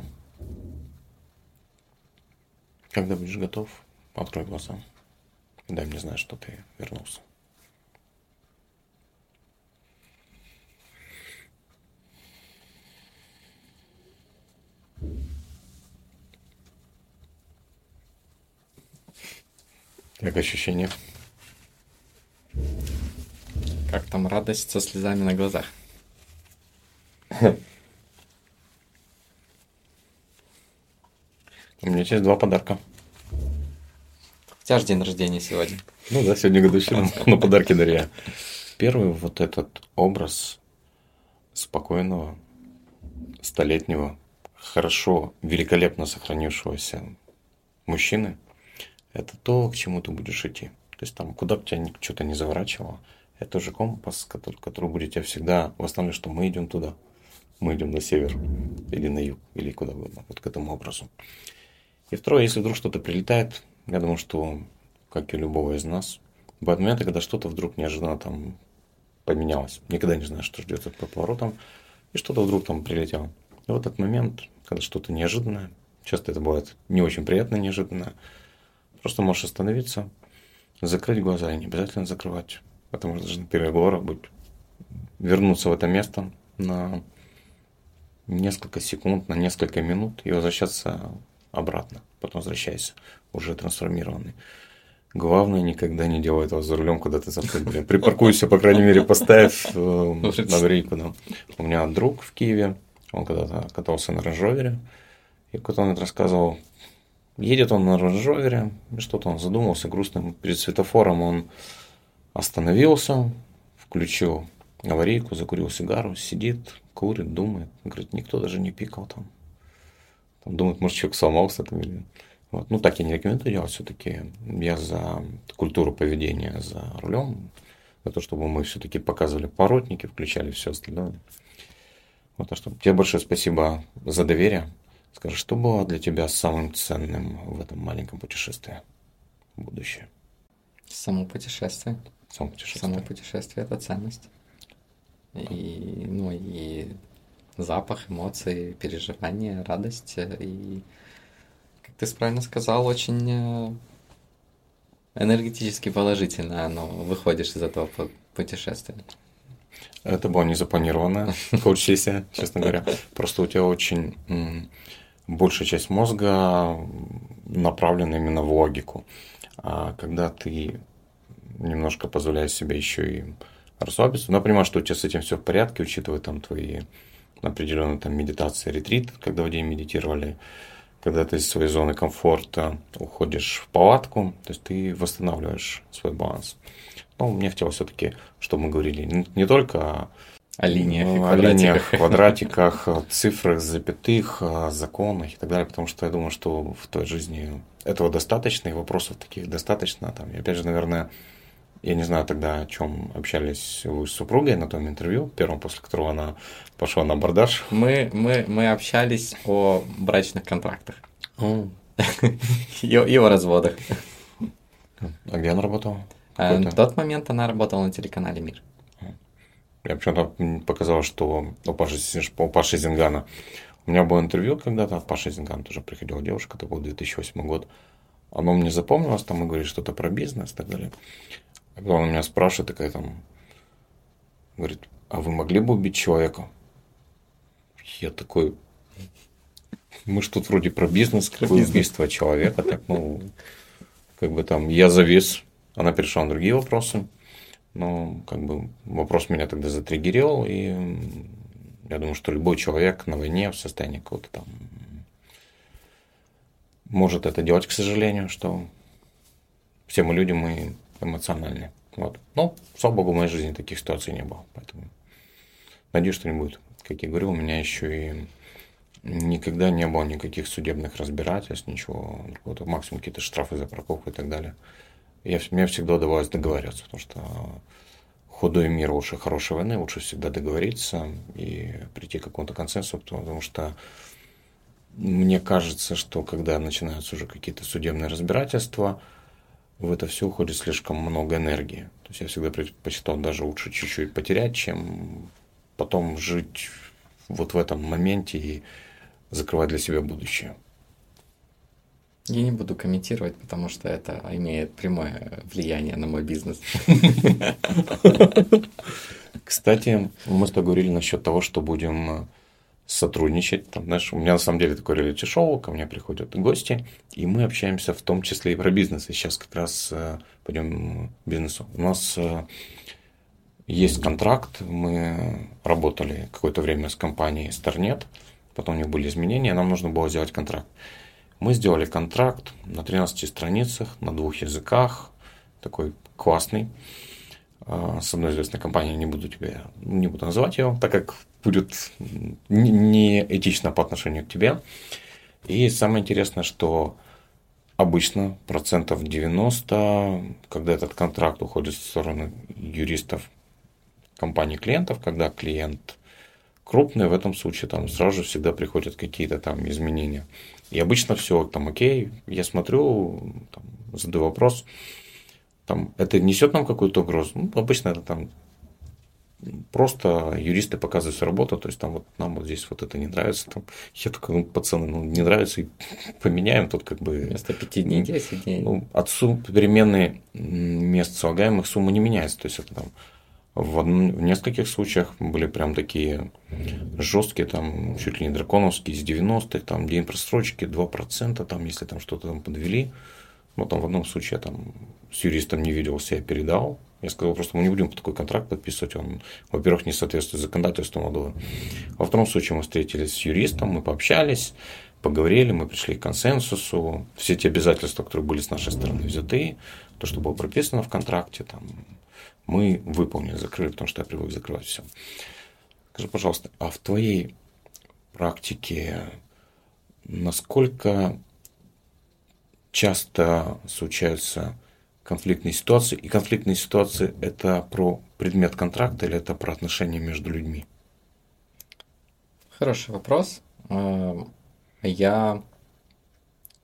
Когда 2.99 3.15
будешь 3.15 3.37
готов, 3.37 3.69
открой 4.13 4.45
глаза. 4.45 4.75
Дай 5.69 5.87
мне 5.87 6.01
знать, 6.01 6.19
что 6.19 6.35
ты 6.35 6.65
вернулся. 6.79 7.21
Как 20.19 20.37
ощущения? 20.37 20.91
Как 23.93 24.07
там 24.07 24.27
радость 24.27 24.73
со 24.73 24.81
слезами 24.81 25.23
на 25.23 25.35
глазах? 25.35 25.67
У 31.81 31.87
меня 31.87 31.99
есть 31.99 32.23
два 32.23 32.35
подарка. 32.35 32.77
У 33.31 34.65
тебя 34.65 34.81
же 34.81 34.87
день 34.87 35.01
рождения 35.01 35.41
сегодня. 35.41 35.79
Ну 36.11 36.25
да, 36.25 36.35
сегодня 36.35 36.61
годовщина, 36.61 37.09
но 37.27 37.39
подарки 37.39 37.73
даря. 37.73 38.09
Первый 38.79 39.13
вот 39.13 39.41
этот 39.41 39.83
образ 39.95 40.59
спокойного, 41.53 42.37
столетнего, 43.43 44.19
хорошо, 44.55 45.35
великолепно 45.43 46.05
сохранившегося 46.05 47.15
мужчины, 47.87 48.37
это 49.13 49.37
то, 49.37 49.69
к 49.69 49.77
чему 49.77 50.03
ты 50.03 50.11
будешь 50.11 50.45
идти. 50.45 50.71
То 50.91 51.03
есть 51.05 51.15
там, 51.15 51.33
куда 51.33 51.57
бы 51.57 51.63
тебя 51.63 51.87
что-то 52.01 52.25
не 52.25 52.35
заворачивало, 52.35 52.99
это 53.39 53.59
уже 53.59 53.71
компас, 53.71 54.25
который, 54.25 54.57
который 54.57 54.91
будет 54.91 55.15
тебя 55.15 55.23
всегда 55.23 55.73
восстанавливать, 55.79 56.17
что 56.17 56.29
мы 56.29 56.49
идем 56.49 56.67
туда, 56.67 56.95
мы 57.61 57.77
идем 57.77 57.93
на 57.93 58.01
север 58.01 58.37
или 58.91 59.07
на 59.07 59.21
юг, 59.21 59.39
или 59.55 59.71
куда 59.71 59.93
угодно, 59.93 60.25
вот 60.27 60.41
к 60.41 60.47
этому 60.47 60.73
образу. 60.73 61.09
И 62.11 62.17
второе, 62.17 62.43
если 62.43 62.61
вдруг 62.61 62.77
что-то 62.77 62.99
прилетает, 62.99 63.63
я 63.87 64.01
думаю, 64.01 64.17
что, 64.17 64.61
как 65.11 65.35
и 65.35 65.37
любого 65.37 65.75
из 65.75 65.85
нас, 65.85 66.21
бывают 66.61 66.81
моменты, 66.81 67.05
когда 67.05 67.21
что-то 67.21 67.49
вдруг 67.49 67.77
неожиданно 67.77 68.19
там 68.19 68.57
поменялось. 69.25 69.81
Никогда 69.89 70.17
не 70.17 70.25
знаешь, 70.25 70.47
что 70.47 70.63
ждет 70.63 70.97
по 70.97 71.07
поворотам, 71.07 71.55
и 72.13 72.19
что-то 72.19 72.43
вдруг 72.43 72.65
там 72.65 72.83
прилетело. 72.83 73.31
И 73.67 73.73
вот 73.73 73.87
этот 73.87 73.99
момент, 73.99 74.43
когда 74.65 74.81
что-то 74.81 75.13
неожиданное, 75.13 75.71
часто 76.03 76.31
это 76.33 76.41
бывает 76.41 76.77
не 76.89 77.03
очень 77.03 77.27
приятно 77.27 77.57
неожиданное, 77.57 78.15
просто 79.03 79.21
можешь 79.23 79.45
остановиться, 79.45 80.09
закрыть 80.81 81.23
глаза 81.23 81.53
и 81.53 81.59
не 81.59 81.67
обязательно 81.67 82.07
закрывать. 82.07 82.63
Потому 82.91 83.17
что 83.17 83.27
даже 83.27 83.45
переговорах 83.45 84.03
быть 84.03 84.19
вернуться 85.19 85.69
в 85.69 85.73
это 85.73 85.87
место 85.87 86.31
на 86.57 87.03
несколько 88.27 88.81
секунд, 88.81 89.29
на 89.29 89.35
несколько 89.35 89.83
минут 89.83 90.23
и 90.25 90.33
возвращаться 90.33 91.13
обратно. 91.53 92.03
Потом 92.21 92.41
возвращайся, 92.41 92.93
уже 93.33 93.55
трансформированный. 93.55 94.35
Главное, 95.15 95.63
никогда 95.63 96.07
не 96.07 96.21
делай 96.21 96.47
этого 96.47 96.63
за 96.63 96.77
рулем, 96.77 97.01
когда 97.01 97.19
ты 97.19 97.31
завтра, 97.31 97.61
блин, 97.61 97.87
припаркуйся, 97.87 98.47
по 98.47 98.59
крайней 98.59 98.83
мере, 98.83 99.03
поставь 99.03 99.67
э, 99.75 99.79
на 99.79 100.57
аварийку. 100.57 100.97
Да. 100.97 101.13
У 101.57 101.63
меня 101.63 101.87
друг 101.87 102.23
в 102.23 102.33
Киеве, 102.33 102.77
он 103.13 103.25
когда-то 103.25 103.69
катался 103.75 104.13
на 104.13 104.23
Ранжовере, 104.23 104.79
и 105.53 105.59
когда 105.59 105.83
он 105.83 105.93
это 105.93 106.03
рассказывал, 106.03 106.59
едет 107.39 107.73
он 107.73 107.87
на 107.87 107.99
Ранжовере, 107.99 108.71
что-то 108.99 109.31
он 109.31 109.39
задумался 109.39 109.89
грустным, 109.89 110.35
перед 110.35 110.59
светофором 110.59 111.23
он 111.23 111.49
остановился, 112.35 113.31
включил 113.77 114.47
аварийку, 114.83 115.35
закурил 115.35 115.71
сигару, 115.71 116.15
сидит, 116.15 116.75
курит, 116.95 117.33
думает. 117.33 117.69
Говорит, 117.85 118.13
никто 118.13 118.41
даже 118.41 118.61
не 118.61 118.73
пикал 118.73 119.07
там. 119.07 119.27
Там 120.49 120.57
думает, 120.57 120.81
может, 120.81 120.97
человек 120.97 121.15
сломался 121.15 121.63
там 121.63 121.81
или... 121.81 122.03
Вот. 122.53 122.71
Ну, 122.71 122.81
так 122.81 122.99
я 122.99 123.05
не 123.05 123.13
рекомендую 123.13 123.53
делать 123.53 123.71
все-таки. 123.71 124.33
Я 124.47 124.79
за 124.79 125.23
культуру 125.57 125.93
поведения 125.93 126.59
за 126.61 126.83
рулем, 127.03 127.51
за 128.03 128.13
то, 128.13 128.23
чтобы 128.23 128.49
мы 128.49 128.63
все-таки 128.63 128.99
показывали 128.99 129.45
поротники, 129.45 130.07
включали 130.07 130.51
все 130.51 130.71
остальное. 130.71 131.13
Вот, 132.39 132.51
а 132.51 132.57
что 132.57 132.71
тебе 132.71 132.95
большое 132.95 133.23
спасибо 133.23 133.85
за 134.07 134.25
доверие. 134.25 134.71
Скажи, 135.13 135.37
что 135.37 135.55
было 135.55 135.85
для 135.85 135.99
тебя 135.99 136.27
самым 136.29 136.73
ценным 136.73 137.37
в 137.45 137.61
этом 137.61 137.79
маленьком 137.81 138.19
путешествии 138.19 138.81
в 139.57 139.65
будущее? 139.65 140.09
Само 140.87 141.27
путешествие. 141.27 141.99
Само 142.31 142.49
путешествие. 142.49 142.81
Само 142.81 143.05
путешествие– 143.05 143.67
это 143.67 143.77
ценность. 143.77 144.31
И, 145.35 146.07
ну, 146.09 146.31
и 146.33 146.89
запах, 147.63 148.11
эмоции, 148.11 148.73
переживания, 148.73 149.65
радость. 149.65 150.15
И, 150.17 150.83
как 151.83 151.95
ты 151.97 152.15
правильно 152.15 152.41
сказал, 152.41 152.87
очень 152.87 153.79
э, 155.17 155.23
энергетически 155.23 155.89
положительно 155.89 156.65
оно 156.65 156.87
выходишь 156.87 157.51
из 157.51 157.63
этого 157.63 157.89
путешествия. 158.35 158.95
Это 160.05 160.29
была 160.29 160.45
незапланированная 160.45 161.35
коуч-сессия, 161.63 162.25
честно 162.33 162.61
говоря. 162.61 162.85
Просто 163.15 163.43
у 163.43 163.47
тебя 163.47 163.65
очень 163.65 164.17
большая 165.27 165.69
часть 165.69 165.91
мозга 165.91 166.79
направлена 167.45 168.17
именно 168.17 168.43
в 168.43 168.53
логику. 168.53 169.05
А 169.59 169.95
когда 169.99 170.31
ты 170.31 170.81
немножко 171.59 172.09
позволяешь 172.09 172.53
себе 172.53 172.77
еще 172.77 173.11
и 173.11 173.25
расслабиться, 173.81 174.33
понимаешь, 174.41 174.67
что 174.67 174.79
у 174.79 174.83
тебя 174.83 174.95
с 174.95 175.05
этим 175.05 175.21
все 175.21 175.37
в 175.37 175.43
порядке, 175.43 175.83
учитывая 175.83 176.21
там 176.21 176.41
твои 176.41 176.83
определенные 177.43 177.99
там 177.99 178.15
медитации, 178.15 178.71
ретрит, 178.71 179.11
когда 179.21 179.43
в 179.43 179.51
день 179.51 179.67
медитировали, 179.67 180.37
когда 181.03 181.25
ты 181.25 181.37
из 181.37 181.49
своей 181.49 181.69
зоны 181.69 181.95
комфорта 181.95 182.79
уходишь 182.99 183.63
в 183.65 183.69
палатку, 183.69 184.35
то 184.45 184.51
есть 184.51 184.63
ты 184.63 184.95
восстанавливаешь 184.95 185.83
свой 185.91 186.13
баланс. 186.13 186.57
Но 187.19 187.29
мне 187.29 187.51
хотелось 187.51 187.77
все-таки, 187.77 188.15
чтобы 188.39 188.65
мы 188.65 188.71
говорили 188.71 189.27
не 189.35 189.47
только 189.47 189.79
о 189.79 190.09
о 190.59 190.67
линиях, 190.67 191.07
ну, 191.07 191.29
о 191.29 191.37
линиях, 191.37 191.91
квадратиках, 191.91 192.89
цифрах, 193.09 193.61
запятых, 193.61 194.43
законах 194.71 195.33
и 195.33 195.37
так 195.37 195.49
далее, 195.49 195.67
потому 195.67 195.87
что 195.87 196.05
я 196.05 196.11
думаю, 196.11 196.33
что 196.33 196.75
в 196.75 196.89
той 196.89 197.07
жизни 197.07 197.63
этого 197.85 198.11
достаточно, 198.11 198.69
и 198.69 198.73
вопросов 198.73 199.19
таких 199.19 199.49
достаточно. 199.49 200.11
Там, 200.11 200.31
и 200.33 200.39
опять 200.39 200.57
же, 200.57 200.65
наверное, 200.65 201.11
я 201.83 201.95
не 201.95 202.03
знаю 202.03 202.25
тогда, 202.25 202.61
о 202.61 202.67
чем 202.67 203.13
общались 203.15 203.83
вы 203.85 204.07
с 204.07 204.13
супругой 204.13 204.57
на 204.57 204.69
том 204.69 204.89
интервью, 204.89 205.29
первом, 205.29 205.61
после 205.61 205.81
которого 205.81 206.11
она 206.11 206.37
пошла 206.77 207.05
на 207.05 207.15
абордаж. 207.15 207.65
Мы, 207.71 208.11
мы, 208.13 208.45
мы 208.49 208.71
общались 208.71 209.35
о 209.45 209.85
брачных 209.99 210.45
контрактах. 210.45 210.97
И 212.83 212.97
о 212.97 213.29
разводах. 213.29 213.77
А 215.31 215.39
где 215.39 215.51
она 215.51 215.63
работала? 215.63 216.07
А, 216.37 216.59
на 216.59 216.71
тот 216.71 216.97
момент 216.97 217.31
она 217.31 217.47
работала 217.47 217.85
на 217.85 217.93
телеканале 217.93 218.41
«Мир». 218.41 218.63
Я 219.85 219.97
почему-то 219.97 220.35
показалось, 220.67 221.07
что 221.07 221.55
у 221.65 221.75
Паши, 221.75 221.97
у 222.37 222.49
Паши 222.49 222.77
Зингана 222.77 223.27
у 223.89 223.91
меня 223.91 224.05
было 224.05 224.21
интервью 224.21 224.59
когда-то, 224.59 225.01
Паша 225.01 225.31
Зинган 225.31 225.65
тоже 225.65 225.81
приходила 225.81 226.21
девушка, 226.21 226.59
это 226.59 226.67
был 226.67 226.79
2008 226.79 227.41
год. 227.47 227.67
Оно 228.31 228.53
мне 228.53 228.71
запомнилось, 228.71 229.23
там 229.23 229.39
мы 229.39 229.47
говорили 229.47 229.67
что-то 229.67 229.93
про 229.93 230.11
бизнес 230.11 230.53
и 230.53 230.55
так 230.55 230.69
далее. 230.69 230.93
Когда 231.79 231.95
он 231.95 232.09
меня 232.09 232.25
спрашивает, 232.25 232.67
такая 232.67 232.91
там, 232.91 233.23
говорит, 234.57 234.89
а 235.09 235.21
вы 235.21 235.31
могли 235.31 235.61
бы 235.61 235.75
убить 235.75 235.95
человека? 235.95 236.49
Я 238.01 238.11
такой, 238.11 238.57
мы 240.05 240.21
ж 240.21 240.27
тут 240.27 240.49
вроде 240.49 240.73
про 240.73 240.89
бизнес, 240.89 241.31
какое 241.31 241.65
убийство 241.65 242.09
человека, 242.09 242.65
так, 242.65 242.81
ну, 242.89 243.23
как 244.19 244.33
бы 244.33 244.43
там, 244.43 244.69
я 244.69 244.91
завис, 244.91 245.45
она 245.77 245.93
перешла 245.93 246.25
на 246.25 246.31
другие 246.31 246.57
вопросы. 246.57 247.07
Но 247.75 248.23
как 248.27 248.43
бы 248.43 248.71
вопрос 248.85 249.29
меня 249.29 249.47
тогда 249.47 249.69
затриггерил, 249.69 250.45
и 250.49 250.99
я 251.89 251.99
думаю, 252.01 252.17
что 252.17 252.33
любой 252.33 252.57
человек 252.57 253.07
на 253.07 253.17
войне 253.17 253.53
в 253.53 253.57
состоянии 253.57 254.01
какого-то 254.01 254.31
там 254.31 254.47
может 256.87 257.25
это 257.25 257.41
делать, 257.43 257.69
к 257.69 257.71
сожалению, 257.71 258.29
что 258.29 258.67
все 259.87 260.03
мы 260.03 260.15
люди, 260.15 260.33
мы 260.33 260.75
эмоциональные. 261.01 261.73
Вот. 261.97 262.19
Но, 262.35 262.55
слава 262.77 262.95
богу, 262.95 263.13
в 263.13 263.17
моей 263.17 263.29
жизни 263.29 263.53
таких 263.53 263.79
ситуаций 263.79 264.13
не 264.13 264.23
было. 264.23 264.45
Поэтому 264.55 264.85
надеюсь, 265.93 266.15
что 266.15 266.29
не 266.29 266.39
будет. 266.39 266.61
Как 266.85 267.03
я 267.03 267.09
говорил, 267.09 267.31
у 267.31 267.35
меня 267.35 267.59
еще 267.59 268.11
и 268.11 268.27
никогда 269.03 269.71
не 269.71 269.87
было 269.87 270.05
никаких 270.05 270.47
судебных 270.47 270.97
разбирательств, 270.97 271.67
ничего. 271.67 272.25
Вот, 272.45 272.65
максимум 272.67 273.01
какие-то 273.01 273.21
штрафы 273.21 273.57
за 273.57 273.67
парковку 273.67 274.11
и 274.11 274.13
так 274.13 274.29
далее. 274.29 274.55
Я, 275.25 275.41
мне 275.51 275.67
всегда 275.67 275.95
удавалось 275.95 276.29
договариваться, 276.29 276.85
потому 276.85 277.01
что 277.01 277.61
худой 278.29 278.69
мир 278.69 278.93
лучше 278.93 279.17
хорошей 279.17 279.57
войны, 279.57 279.77
лучше 279.77 280.01
всегда 280.01 280.31
договориться 280.31 281.09
и 281.35 281.75
прийти 281.95 282.19
к 282.21 282.25
какому-то 282.25 282.55
консенсусу, 282.55 282.99
потому 282.99 283.41
что 283.41 283.77
мне 284.95 285.41
кажется, 285.41 285.97
что 285.97 286.23
когда 286.23 286.59
начинаются 286.59 287.17
уже 287.17 287.27
какие-то 287.27 287.65
судебные 287.65 288.07
разбирательства– 288.07 289.01
в 289.79 289.93
это 289.93 290.07
все 290.07 290.27
уходит 290.27 290.57
слишком 290.57 290.97
много 290.97 291.37
энергии. 291.37 291.89
То 292.03 292.09
есть 292.09 292.21
я 292.21 292.27
всегда 292.27 292.51
предпочитал 292.51 293.17
даже 293.17 293.45
лучше 293.45 293.71
чуть-чуть 293.71 294.13
потерять, 294.13 294.55
чем 294.55 295.31
потом 295.77 296.19
жить 296.19 296.69
вот 297.29 297.55
в 297.55 297.59
этом 297.59 297.83
моменте 297.83 298.39
и 298.39 298.63
закрывать 299.31 299.69
для 299.69 299.79
себя 299.79 300.01
будущее. 300.01 300.57
Я 302.27 302.43
не 302.43 302.51
буду 302.51 302.75
комментировать, 302.75 303.35
потому 303.37 303.69
что 303.71 303.89
это 303.89 304.23
имеет 304.33 304.75
прямое 304.75 305.43
влияние 305.51 305.97
на 305.97 306.07
мой 306.07 306.23
бизнес. 306.23 306.61
Кстати, 309.45 310.11
мы 310.27 310.47
с 310.47 310.51
тобой 310.51 310.65
говорили 310.65 310.91
насчет 310.91 311.23
того, 311.23 311.41
что 311.41 311.63
будем 311.63 312.29
сотрудничать. 312.89 313.71
Там, 313.71 313.85
знаешь, 313.85 314.13
у 314.15 314.19
меня 314.19 314.33
на 314.33 314.39
самом 314.39 314.59
деле 314.59 314.75
такое 314.75 314.97
реалити-шоу, 314.97 315.61
ко 315.61 315.71
мне 315.71 315.87
приходят 315.87 316.35
гости, 316.35 316.87
и 317.13 317.27
мы 317.27 317.45
общаемся 317.45 317.93
в 317.93 318.01
том 318.01 318.23
числе 318.23 318.53
и 318.55 318.57
про 318.57 318.71
бизнес. 318.71 319.11
И 319.11 319.13
сейчас 319.13 319.37
как 319.37 319.55
раз 319.55 319.91
э, 319.93 320.19
пойдем 320.43 321.11
к 321.25 321.29
бизнесу. 321.29 321.69
У 321.75 321.83
нас 321.83 322.15
э, 322.17 322.47
есть 323.67 324.01
контракт, 324.01 324.63
мы 324.63 325.49
работали 325.65 326.31
какое-то 326.33 326.63
время 326.63 326.89
с 326.89 326.97
компанией 326.97 327.51
Starnet, 327.51 328.05
потом 328.55 328.77
у 328.77 328.79
них 328.79 328.89
были 328.89 329.07
изменения, 329.07 329.53
нам 329.53 329.69
нужно 329.69 329.91
было 329.91 330.09
сделать 330.09 330.33
контракт. 330.33 330.67
Мы 331.41 331.53
сделали 331.53 331.85
контракт 331.85 332.55
на 332.65 332.83
13 332.83 333.29
страницах, 333.29 334.01
на 334.01 334.17
двух 334.17 334.37
языках, 334.37 335.11
такой 335.61 335.93
классный. 336.17 336.69
Э, 337.67 337.99
с 338.01 338.15
одной 338.15 338.31
известной 338.31 338.59
компанией, 338.59 338.97
не 338.97 339.05
буду 339.05 339.29
тебе, 339.29 339.61
не 339.83 340.07
буду 340.07 340.25
называть 340.25 340.57
ее, 340.57 340.75
так 340.81 340.91
как 340.91 341.17
будет 341.49 341.93
не 342.51 343.23
этично 343.23 343.73
по 343.73 343.83
отношению 343.83 344.27
к 344.27 344.29
тебе. 344.29 344.61
И 345.47 345.71
самое 345.71 346.03
интересное, 346.03 346.43
что 346.43 346.95
обычно 347.79 348.37
процентов 348.47 349.03
90, 349.03 350.25
когда 350.51 350.73
этот 350.75 350.93
контракт 350.93 351.41
уходит 351.41 351.73
в 351.73 351.83
сторону 351.83 352.31
юристов 352.55 353.31
компании 354.19 354.57
клиентов, 354.57 355.01
когда 355.03 355.31
клиент 355.31 355.97
крупный, 356.65 357.09
в 357.09 357.15
этом 357.15 357.33
случае 357.33 357.71
там 357.71 357.89
сразу 357.89 358.19
же 358.19 358.23
всегда 358.25 358.53
приходят 358.53 358.97
какие-то 358.97 359.39
там 359.39 359.67
изменения. 359.71 360.27
И 360.71 360.79
обычно 360.79 361.17
все 361.17 361.45
там 361.45 361.69
окей, 361.69 362.11
я 362.27 362.45
смотрю, 362.45 363.33
там, 363.53 363.63
задаю 363.95 364.25
вопрос, 364.25 364.67
там, 365.65 365.95
это 365.97 366.21
несет 366.21 366.53
нам 366.53 366.67
какую-то 366.67 367.01
угрозу? 367.01 367.31
Ну, 367.35 367.51
обычно 367.55 367.89
это 367.89 368.03
там 368.03 368.29
просто 369.73 370.37
юристы 370.39 370.77
показывают 370.77 371.17
свою 371.17 371.31
работу, 371.31 371.57
то 371.57 371.69
есть 371.69 371.79
там 371.79 371.93
вот 371.93 372.07
нам 372.19 372.35
вот 372.35 372.45
здесь 372.45 372.67
вот 372.71 372.83
это 372.83 372.99
не 372.99 373.07
нравится, 373.07 373.49
там, 373.51 373.65
я 373.95 374.11
такой, 374.11 374.37
ну, 374.37 374.45
пацаны, 374.45 374.87
ну, 374.87 375.05
не 375.05 375.23
нравится, 375.23 375.61
и 375.61 375.69
поменяем 376.23 376.69
тут 376.69 376.85
как 376.85 376.99
бы... 376.99 377.27
Вместо 377.29 377.53
пяти 377.53 377.83
дней, 377.83 378.03
10 378.03 378.45
дней. 378.45 378.61
Ну, 378.61 378.89
от 378.93 379.09
сумм 379.09 379.43
переменной 379.43 380.23
мест 380.35 381.17
слагаемых 381.17 381.67
сумма 381.67 381.93
не 381.93 382.01
меняется, 382.01 382.39
то 382.39 382.47
есть 382.47 382.59
это 382.59 382.75
там 382.75 382.87
в, 383.55 383.83
в 383.83 384.23
нескольких 384.23 384.69
случаях 384.69 385.15
были 385.19 385.47
прям 385.47 385.75
такие 385.75 386.31
жесткие, 386.97 387.47
там, 387.47 387.97
чуть 387.99 388.21
ли 388.21 388.27
не 388.27 388.33
драконовские, 388.33 388.97
из 388.97 389.03
90-х, 389.03 389.61
там, 389.61 389.89
день 389.89 390.05
просрочки, 390.05 390.65
2%, 390.65 391.45
там, 391.45 391.65
если 391.65 391.85
там 391.85 391.99
что-то 391.99 392.29
там 392.29 392.41
подвели. 392.41 392.93
Ну, 393.57 393.67
там 393.67 393.81
в 393.81 393.87
одном 393.87 394.05
случае 394.05 394.37
я 394.37 394.39
там 394.39 394.73
с 395.13 395.25
юристом 395.25 395.63
не 395.63 395.73
виделся, 395.73 396.15
я 396.15 396.23
передал, 396.23 396.79
я 397.01 397.11
сказал, 397.11 397.35
просто 397.35 397.57
мы 397.57 397.63
не 397.63 397.69
будем 397.69 397.91
такой 397.91 398.15
контракт 398.15 398.49
подписывать, 398.49 398.97
он, 398.97 399.23
во-первых, 399.53 399.87
не 399.87 399.93
соответствует 399.93 400.43
законодательству 400.43 401.01
Молдовы. 401.01 401.33
Во 401.97 402.05
втором 402.05 402.27
случае 402.27 402.57
мы 402.57 402.63
встретились 402.63 403.15
с 403.15 403.25
юристом, 403.25 403.69
мы 403.69 403.83
пообщались, 403.83 404.53
поговорили, 405.01 405.53
мы 405.53 405.69
пришли 405.69 405.95
к 405.95 406.03
консенсусу. 406.03 407.07
Все 407.17 407.37
те 407.37 407.49
обязательства, 407.49 408.03
которые 408.03 408.27
были 408.27 408.41
с 408.41 408.51
нашей 408.51 408.73
стороны 408.73 409.03
взяты, 409.03 409.57
то, 409.99 410.07
что 410.07 410.21
было 410.21 410.33
прописано 410.33 410.83
в 410.83 410.89
контракте, 410.89 411.45
там, 411.45 411.63
мы 412.47 412.83
выполнили, 412.85 413.37
закрыли, 413.37 413.71
потому 413.71 413.87
что 413.89 414.01
я 414.01 414.05
привык 414.05 414.33
закрывать 414.33 414.65
все. 414.65 414.83
Скажи, 415.93 416.09
пожалуйста, 416.09 416.51
а 416.59 416.71
в 416.71 416.79
твоей 416.79 417.35
практике 418.13 419.03
насколько 420.05 421.17
часто 422.73 423.59
случаются 423.69 424.58
конфликтные 425.09 425.55
ситуации. 425.55 425.97
И 425.97 426.09
конфликтные 426.09 426.55
ситуации– 426.55 427.15
это 427.23 427.63
про 427.63 428.03
предмет 428.19 428.57
контракта 428.57 429.07
или 429.07 429.17
это 429.17 429.35
про 429.35 429.55
отношения 429.55 429.99
между 429.99 430.29
людьми? 430.29 430.67
Хороший 432.51 432.91
вопрос. 432.91 433.41
Эм, 433.71 434.31
я 434.83 435.43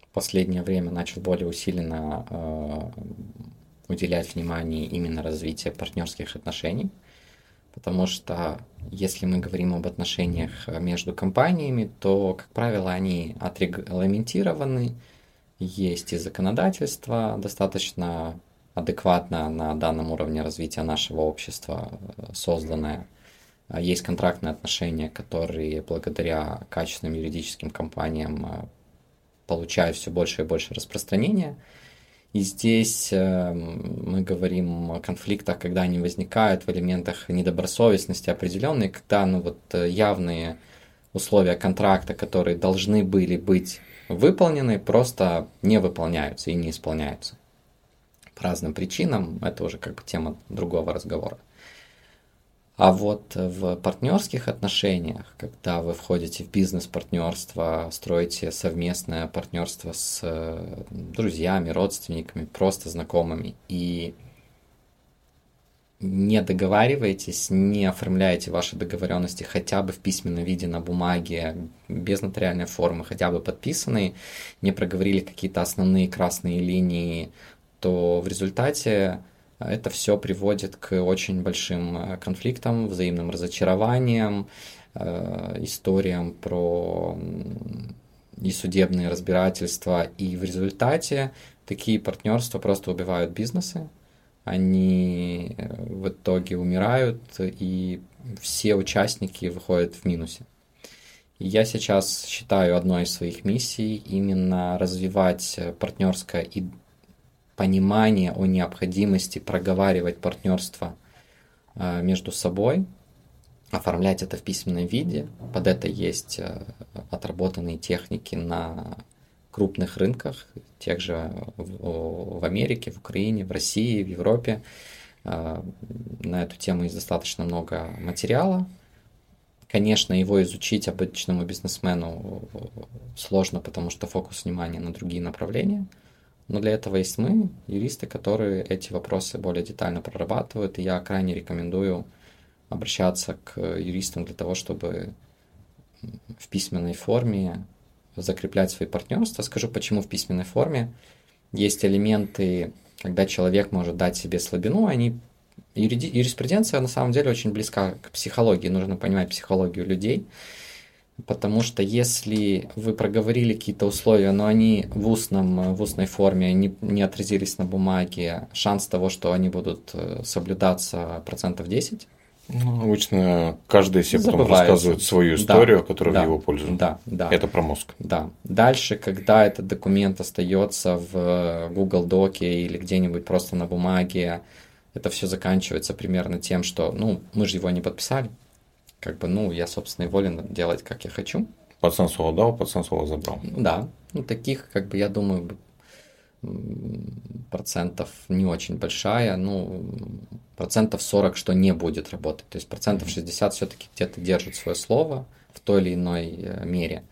в 0.03 0.09
последнее 0.13 0.63
время 0.63 0.91
начал 0.91 1.23
более 1.23 1.49
усиленно 1.49 2.27
э, 2.29 2.81
уделять 3.89 4.35
внимание 4.35 4.85
именно 4.85 5.23
развитию 5.23 5.73
партнерских 5.73 6.37
отношений, 6.37 6.91
потому 7.73 8.07
что 8.07 8.61
если 8.91 9.25
мы 9.25 9.39
говорим 9.39 9.75
об 9.75 9.87
отношениях 9.87 10.69
между 10.69 11.15
компаниями, 11.15 11.91
то, 11.99 12.35
как 12.35 12.49
правило, 12.49 12.93
они 12.93 13.37
отрегламентированы, 13.41 14.97
есть 15.59 16.13
и 16.13 16.19
законодательство 16.19 17.37
достаточно 17.39 18.39
адекватно 18.75 19.49
на 19.49 19.75
данном 19.75 20.11
уровне 20.11 20.43
развития 20.43 20.83
нашего 20.83 21.21
общества 21.21 21.93
э, 22.17 22.33
созданное. 22.33 23.07
А 23.69 23.81
есть 23.81 24.03
контрактные 24.03 24.53
отношения, 24.53 25.09
которые 25.09 25.81
благодаря 25.81 26.61
качественным 26.69 27.15
юридическим 27.15 27.71
компаниям 27.71 28.45
э, 28.45 28.67
получают 29.47 29.97
все 29.97 30.11
больше 30.11 30.43
и 30.43 30.45
больше 30.45 30.75
распространения. 30.75 31.57
И 32.33 32.41
здесь 32.41 33.13
э, 33.13 33.53
мы 33.53 34.23
говорим 34.23 34.91
о 34.91 34.99
конфликтах, 34.99 35.61
когда 35.61 35.83
они 35.83 36.01
возникают 36.01 36.67
в 36.67 36.71
элементах 36.71 37.29
недобросовестности 37.29 38.29
определенной, 38.29 38.89
когда 38.89 39.25
ну, 39.25 39.41
вот, 39.41 39.59
явные 39.73 40.59
условия 41.13 41.55
контракта, 41.55 42.13
которые 42.13 42.57
должны 42.57 43.05
были 43.05 43.37
быть 43.37 43.81
выполнены, 44.15 44.79
просто 44.79 45.49
не 45.63 45.79
выполняются 45.79 46.51
и 46.51 46.55
не 46.55 46.71
исполняются. 46.71 47.37
По 48.35 48.45
разным 48.45 48.75
причинам, 48.75 49.39
это 49.43 49.65
уже 49.65 49.79
как 49.79 49.95
бы 49.95 50.03
тема 50.05 50.37
другого 50.49 50.93
разговора. 50.93 51.39
А 52.77 52.93
вот 52.93 53.37
в 53.37 53.77
партнерских 53.77 54.49
отношениях, 54.49 55.35
когда 55.39 55.81
вы 55.81 55.95
входите 55.95 56.43
в 56.43 56.51
бизнес-партнерство, 56.51 57.89
строите 57.93 58.51
совместное 58.51 59.29
партнерство 59.29 59.93
с 59.93 60.19
э, 60.23 60.83
друзьями, 60.91 61.71
родственниками, 61.71 62.47
просто 62.47 62.91
знакомыми, 62.91 63.55
и 63.69 64.15
не 66.05 66.43
договариваетесь, 66.43 67.51
не 67.51 67.87
оформляете 67.87 68.51
ваши 68.51 68.77
договоренности 68.77 69.43
хотя 69.43 69.83
бы 69.83 69.93
в 69.93 69.99
письменном 69.99 70.45
виде 70.45 70.67
на 70.67 70.81
бумаге, 70.81 71.57
без 71.89 72.23
нотариальной 72.23 72.67
формы, 72.67 73.05
хотя 73.05 73.31
бы 73.31 73.41
подписанные, 73.41 74.15
не 74.61 74.73
проговорили 74.73 75.21
какие-то 75.21 75.63
основные 75.63 76.09
красные 76.09 76.61
линии, 76.61 77.33
то 77.81 78.21
в 78.21 78.29
результате 78.29 79.21
это 79.59 79.91
все 79.91 80.19
приводит 80.19 80.77
к 80.77 81.01
очень 81.01 81.43
большим 81.43 81.97
э, 81.97 82.17
конфликтам, 82.19 82.89
взаимным 82.89 83.31
разочарованиям, 83.31 84.49
э, 84.95 85.59
историям 85.63 86.33
про 86.33 87.19
и 88.41 88.51
судебные 88.51 89.09
разбирательства, 89.09 90.09
и 90.19 90.37
в 90.37 90.43
результате 90.43 91.33
такие 91.67 92.01
партнерства 92.01 92.59
просто 92.59 92.91
убивают 92.91 93.31
бизнесы, 93.31 93.89
они 94.45 95.55
э, 95.57 95.83
в 95.93 96.09
итоге 96.09 96.57
умирают, 96.57 97.23
и 97.39 98.01
все 98.41 98.75
участники 98.75 99.47
выходят 99.47 99.95
в 99.95 100.05
минусе. 100.05 100.45
Я 101.39 101.65
сейчас 101.65 102.25
считаю 102.27 102.77
одной 102.77 103.03
из 103.03 103.13
своих 103.13 103.45
миссий 103.45 103.97
именно 103.97 104.79
развивать 104.79 105.59
партнерское 105.79 106.43
и 106.43 106.65
понимание 107.57 108.33
о 108.33 108.47
необходимости 108.47 109.39
проговаривать 109.39 110.19
партнерство 110.19 110.97
э, 111.75 112.03
между 112.03 112.33
собой, 112.33 112.87
оформлять 113.71 114.23
это 114.23 114.37
в 114.37 114.43
письменном 114.43 114.87
виде. 114.87 115.29
Под 115.53 115.67
это 115.67 115.89
есть 115.89 116.39
э, 116.39 116.65
отработанные 117.11 117.79
техники 117.79 118.35
на 118.35 118.99
крупных 119.55 119.99
рынках, 119.99 120.49
тех 120.81 121.01
же 121.01 121.33
в 121.57 122.45
Америке, 122.45 122.91
в 122.91 122.99
Украине, 122.99 123.45
в 123.45 123.53
России, 123.53 124.03
в 124.03 124.09
Европе. 124.09 124.63
Э, 125.23 125.63
на 126.25 126.43
эту 126.43 126.57
тему 126.57 126.83
есть 126.83 126.97
достаточно 126.97 127.45
много 127.45 127.89
материала. 128.01 128.67
Конечно, 129.69 130.13
его 130.13 130.43
изучить 130.43 130.89
обычному 130.89 131.45
бизнесмену 131.45 132.49
сложно, 133.17 133.61
потому 133.61 133.91
что 133.91 134.09
фокус 134.09 134.45
внимания 134.45 134.81
на 134.81 134.93
другие 134.93 135.23
направления. 135.23 135.87
Но 136.49 136.59
для 136.59 136.73
этого 136.73 136.97
есть 136.97 137.17
мы, 137.19 137.49
юристы, 137.69 138.09
которые 138.09 138.65
эти 138.65 138.93
вопросы 138.93 139.39
более 139.39 139.65
детально 139.65 140.01
прорабатывают, 140.01 140.81
и 140.81 140.83
я 140.83 140.99
крайне 140.99 141.33
рекомендую 141.33 142.05
обращаться 142.71 143.39
к 143.45 143.61
юристам 143.61 144.25
для 144.25 144.35
того, 144.35 144.57
чтобы 144.57 145.15
в 146.39 146.49
письменной 146.49 146.95
форме 146.95 147.65
закреплять 148.17 148.71
свои 148.71 148.89
партнерства. 148.89 149.43
Скажу, 149.43 149.69
почему 149.69 150.03
в 150.03 150.09
письменной 150.09 150.45
форме. 150.45 150.93
Есть 151.53 151.85
элементы, 151.85 152.73
когда 153.01 153.27
человек 153.27 153.71
может 153.71 153.97
дать 153.97 154.17
себе 154.17 154.41
слабину, 154.41 154.87
они 154.87 155.19
Юриди... 155.75 156.07
Юриспруденция 156.07 156.81
на 156.81 156.89
самом 156.89 157.13
деле 157.13 157.31
очень 157.31 157.53
близка 157.53 157.93
к 158.03 158.11
психологии, 158.11 158.69
нужно 158.69 158.97
понимать 158.97 159.29
психологию 159.29 159.87
людей, 159.87 160.27
потому 161.27 161.63
что 161.63 161.83
если 161.83 162.69
вы 162.77 162.93
проговорили 162.93 163.55
какие-то 163.55 163.87
условия, 163.87 164.33
но 164.33 164.47
они 164.47 164.87
в, 164.91 165.09
устном, 165.09 165.75
в 165.75 165.83
устной 165.83 166.07
форме 166.07 166.53
не, 166.53 166.75
не 166.81 167.03
отразились 167.03 167.59
на 167.59 167.65
бумаге, 167.65 168.49
шанс 168.53 168.87
того, 168.87 169.09
что 169.09 169.33
они 169.33 169.49
будут 169.49 169.91
э, 169.95 170.23
соблюдаться 170.25 171.23
процентов 171.27 171.69
10. 171.69 172.07
Ну, 172.49 172.83
обычно 172.83 173.57
каждый 173.67 174.05
себе 174.05 174.25
потом 174.25 174.47
рассказывает 174.47 175.03
свою 175.03 175.37
историю, 175.37 175.79
да, 175.79 175.85
которая 175.85 176.15
да, 176.15 176.21
в 176.21 176.25
его 176.25 176.39
пользу. 176.39 176.67
Да, 176.73 176.99
да. 177.07 177.29
Это 177.31 177.49
про 177.49 177.63
мозг. 177.63 177.95
Да. 177.99 178.31
Дальше, 178.45 178.97
когда 178.97 179.47
этот 179.47 179.67
документ 179.67 180.21
остается 180.21 180.97
в 180.97 181.71
Google 181.73 182.05
Доке 182.05 182.63
или 182.63 182.77
где-нибудь 182.77 183.25
просто 183.25 183.57
на 183.57 183.67
бумаге, 183.67 184.43
это 184.93 185.11
все 185.11 185.27
заканчивается 185.27 185.95
примерно 185.95 186.39
тем, 186.39 186.63
что, 186.63 186.93
ну, 186.93 187.21
мы 187.33 187.47
же 187.47 187.57
его 187.57 187.71
не 187.71 187.81
подписали, 187.81 188.31
как 189.01 189.19
бы, 189.19 189.27
ну, 189.27 189.51
я, 189.51 189.67
собственно, 189.67 190.07
и 190.07 190.09
волен 190.09 190.47
делать, 190.51 190.83
как 190.83 191.05
я 191.05 191.11
хочу. 191.11 191.47
Пацан 191.81 192.09
слово 192.09 192.35
дал, 192.35 192.57
пацан 192.57 192.85
слово 192.85 193.07
забрал. 193.07 193.41
Да, 193.43 193.89
ну, 194.13 194.23
таких, 194.23 194.69
как 194.73 194.89
бы, 194.89 194.99
я 194.99 195.09
думаю, 195.09 195.57
процентов 197.51 198.11
не 198.29 198.47
очень 198.47 198.77
большая, 198.77 199.37
ну, 199.37 199.85
процентов 200.57 201.03
40, 201.03 201.37
что 201.37 201.53
не 201.53 201.73
будет 201.73 202.11
работать. 202.11 202.49
То 202.49 202.57
есть 202.57 202.69
процентов 202.69 203.09
60 203.09 203.55
все-таки 203.55 203.89
где-то 203.95 204.21
держит 204.21 204.57
свое 204.57 204.77
слово 204.77 205.27
в 205.53 205.61
той 205.61 205.81
или 205.83 205.95
иной 205.95 206.35
э, 206.37 206.65
мере. 206.65 207.05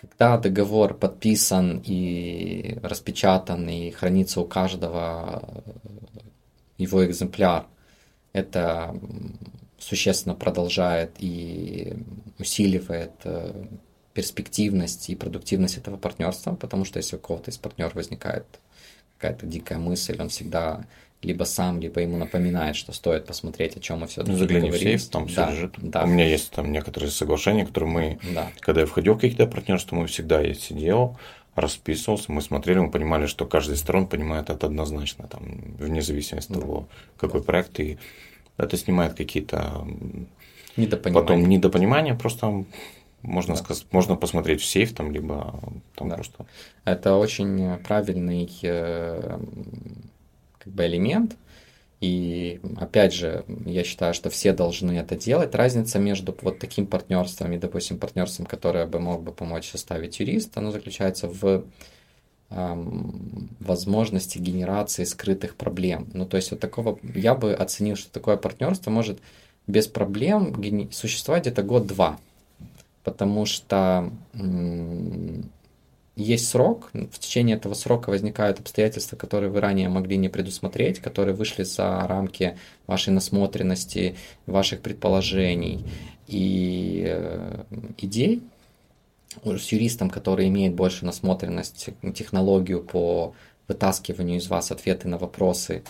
Когда 0.00 0.38
договор 0.38 0.94
подписан 0.94 1.82
и 1.84 2.78
распечатан 2.82 3.68
и 3.68 3.90
хранится 3.90 4.40
у 4.40 4.44
каждого 4.44 5.64
его 6.78 7.04
экземпляр, 7.04 7.66
это 8.32 8.94
существенно 9.78 10.34
продолжает 10.34 11.12
и 11.18 11.94
усиливает 12.38 13.12
э, 13.24 13.66
перспективность 14.16 15.10
и 15.10 15.14
продуктивность 15.14 15.76
этого 15.76 15.98
партнерства, 15.98 16.54
потому 16.54 16.86
что 16.86 16.98
если 16.98 17.16
у 17.16 17.18
кого-то 17.18 17.50
из 17.50 17.58
партнеров 17.58 17.94
возникает 17.94 18.46
какая-то 19.18 19.44
дикая 19.44 19.78
мысль, 19.78 20.16
он 20.18 20.30
всегда 20.30 20.86
либо 21.20 21.44
сам, 21.44 21.80
либо 21.80 22.00
ему 22.00 22.16
напоминает, 22.16 22.76
что 22.76 22.94
стоит 22.94 23.26
посмотреть, 23.26 23.76
о 23.76 23.80
чем 23.80 23.98
мы 23.98 24.06
все-таки 24.06 24.32
ну, 24.32 24.38
загляни 24.38 24.70
в 24.70 24.78
сейф, 24.78 25.06
там 25.08 25.26
все 25.26 25.36
да, 25.36 25.50
лежит. 25.50 25.74
Да. 25.76 26.04
У 26.04 26.06
меня 26.06 26.26
есть 26.26 26.50
там 26.50 26.72
некоторые 26.72 27.10
соглашения, 27.10 27.66
которые 27.66 27.90
мы, 27.90 28.18
да. 28.34 28.50
когда 28.60 28.80
я 28.80 28.86
входил 28.86 29.14
в 29.14 29.18
какие-то 29.18 29.46
партнерства, 29.46 29.96
мы 29.96 30.06
всегда 30.06 30.40
я 30.40 30.54
сидел, 30.54 31.18
расписывался, 31.54 32.32
мы 32.32 32.40
смотрели, 32.40 32.78
мы 32.78 32.90
понимали, 32.90 33.26
что 33.26 33.44
каждый 33.44 33.74
из 33.74 33.80
сторон 33.80 34.06
понимает 34.06 34.48
это 34.48 34.66
однозначно, 34.66 35.28
там, 35.28 35.42
вне 35.78 36.00
зависимости 36.00 36.52
от 36.52 36.60
того, 36.60 36.88
какой 37.18 37.42
проект, 37.42 37.78
и 37.80 37.98
это 38.56 38.78
снимает 38.78 39.12
какие-то 39.12 39.86
недопонимания. 40.78 41.26
потом 41.26 41.48
недопонимания, 41.48 42.14
просто 42.14 42.64
можно 43.26 43.54
да. 43.54 43.60
сказать, 43.62 43.86
можно 43.90 44.16
посмотреть 44.16 44.60
в 44.60 44.66
сейф 44.66 44.94
там, 44.94 45.12
либо 45.12 45.60
там 45.94 46.08
да. 46.08 46.14
просто. 46.14 46.46
Это 46.84 47.16
очень 47.16 47.76
правильный 47.78 48.50
э, 48.62 49.38
как 50.58 50.72
бы 50.72 50.86
элемент, 50.86 51.36
и 52.00 52.60
опять 52.76 53.14
же, 53.14 53.44
я 53.64 53.82
считаю, 53.82 54.12
что 54.12 54.28
все 54.28 54.52
должны 54.52 54.92
это 54.92 55.16
делать. 55.16 55.54
Разница 55.54 55.98
между 55.98 56.36
вот 56.42 56.58
таким 56.58 56.86
партнерством 56.86 57.52
и, 57.52 57.58
допустим, 57.58 57.98
партнерством, 57.98 58.44
которое 58.46 58.86
бы 58.86 59.00
мог 59.00 59.22
бы 59.22 59.32
помочь 59.32 59.70
составить 59.70 60.20
юрист, 60.20 60.56
оно 60.58 60.72
заключается 60.72 61.26
в 61.26 61.64
эм, 62.50 63.48
возможности 63.60 64.36
генерации 64.36 65.04
скрытых 65.04 65.56
проблем. 65.56 66.08
Ну, 66.12 66.26
то 66.26 66.36
есть 66.36 66.50
вот 66.50 66.60
такого, 66.60 66.98
я 67.14 67.34
бы 67.34 67.54
оценил, 67.54 67.96
что 67.96 68.12
такое 68.12 68.36
партнерство 68.36 68.90
может 68.90 69.18
без 69.66 69.86
проблем 69.86 70.54
существовать 70.92 71.44
где-то 71.44 71.62
год-два, 71.62 72.18
потому 73.06 73.46
что 73.46 74.10
есть 76.16 76.48
срок, 76.48 76.90
в 76.92 77.18
течение 77.20 77.56
этого 77.56 77.74
срока 77.74 78.10
возникают 78.10 78.58
обстоятельства, 78.58 79.16
которые 79.16 79.48
вы 79.48 79.60
ранее 79.60 79.88
могли 79.88 80.16
не 80.16 80.28
предусмотреть, 80.28 80.98
которые 80.98 81.36
вышли 81.36 81.62
за 81.62 82.04
рамки 82.08 82.58
вашей 82.88 83.10
насмотренности, 83.10 84.16
ваших 84.46 84.80
предположений 84.80 85.84
и 86.26 87.04
э, 87.06 87.62
идей. 87.98 88.42
С 89.44 89.70
юристом, 89.70 90.10
который 90.10 90.48
имеет 90.48 90.74
больше 90.74 91.04
насмотренность, 91.04 91.90
технологию 92.12 92.82
по 92.82 93.34
вытаскиванию 93.68 94.38
из 94.38 94.48
вас 94.48 94.72
ответы 94.72 95.06
на 95.06 95.18
вопросы, 95.18 95.84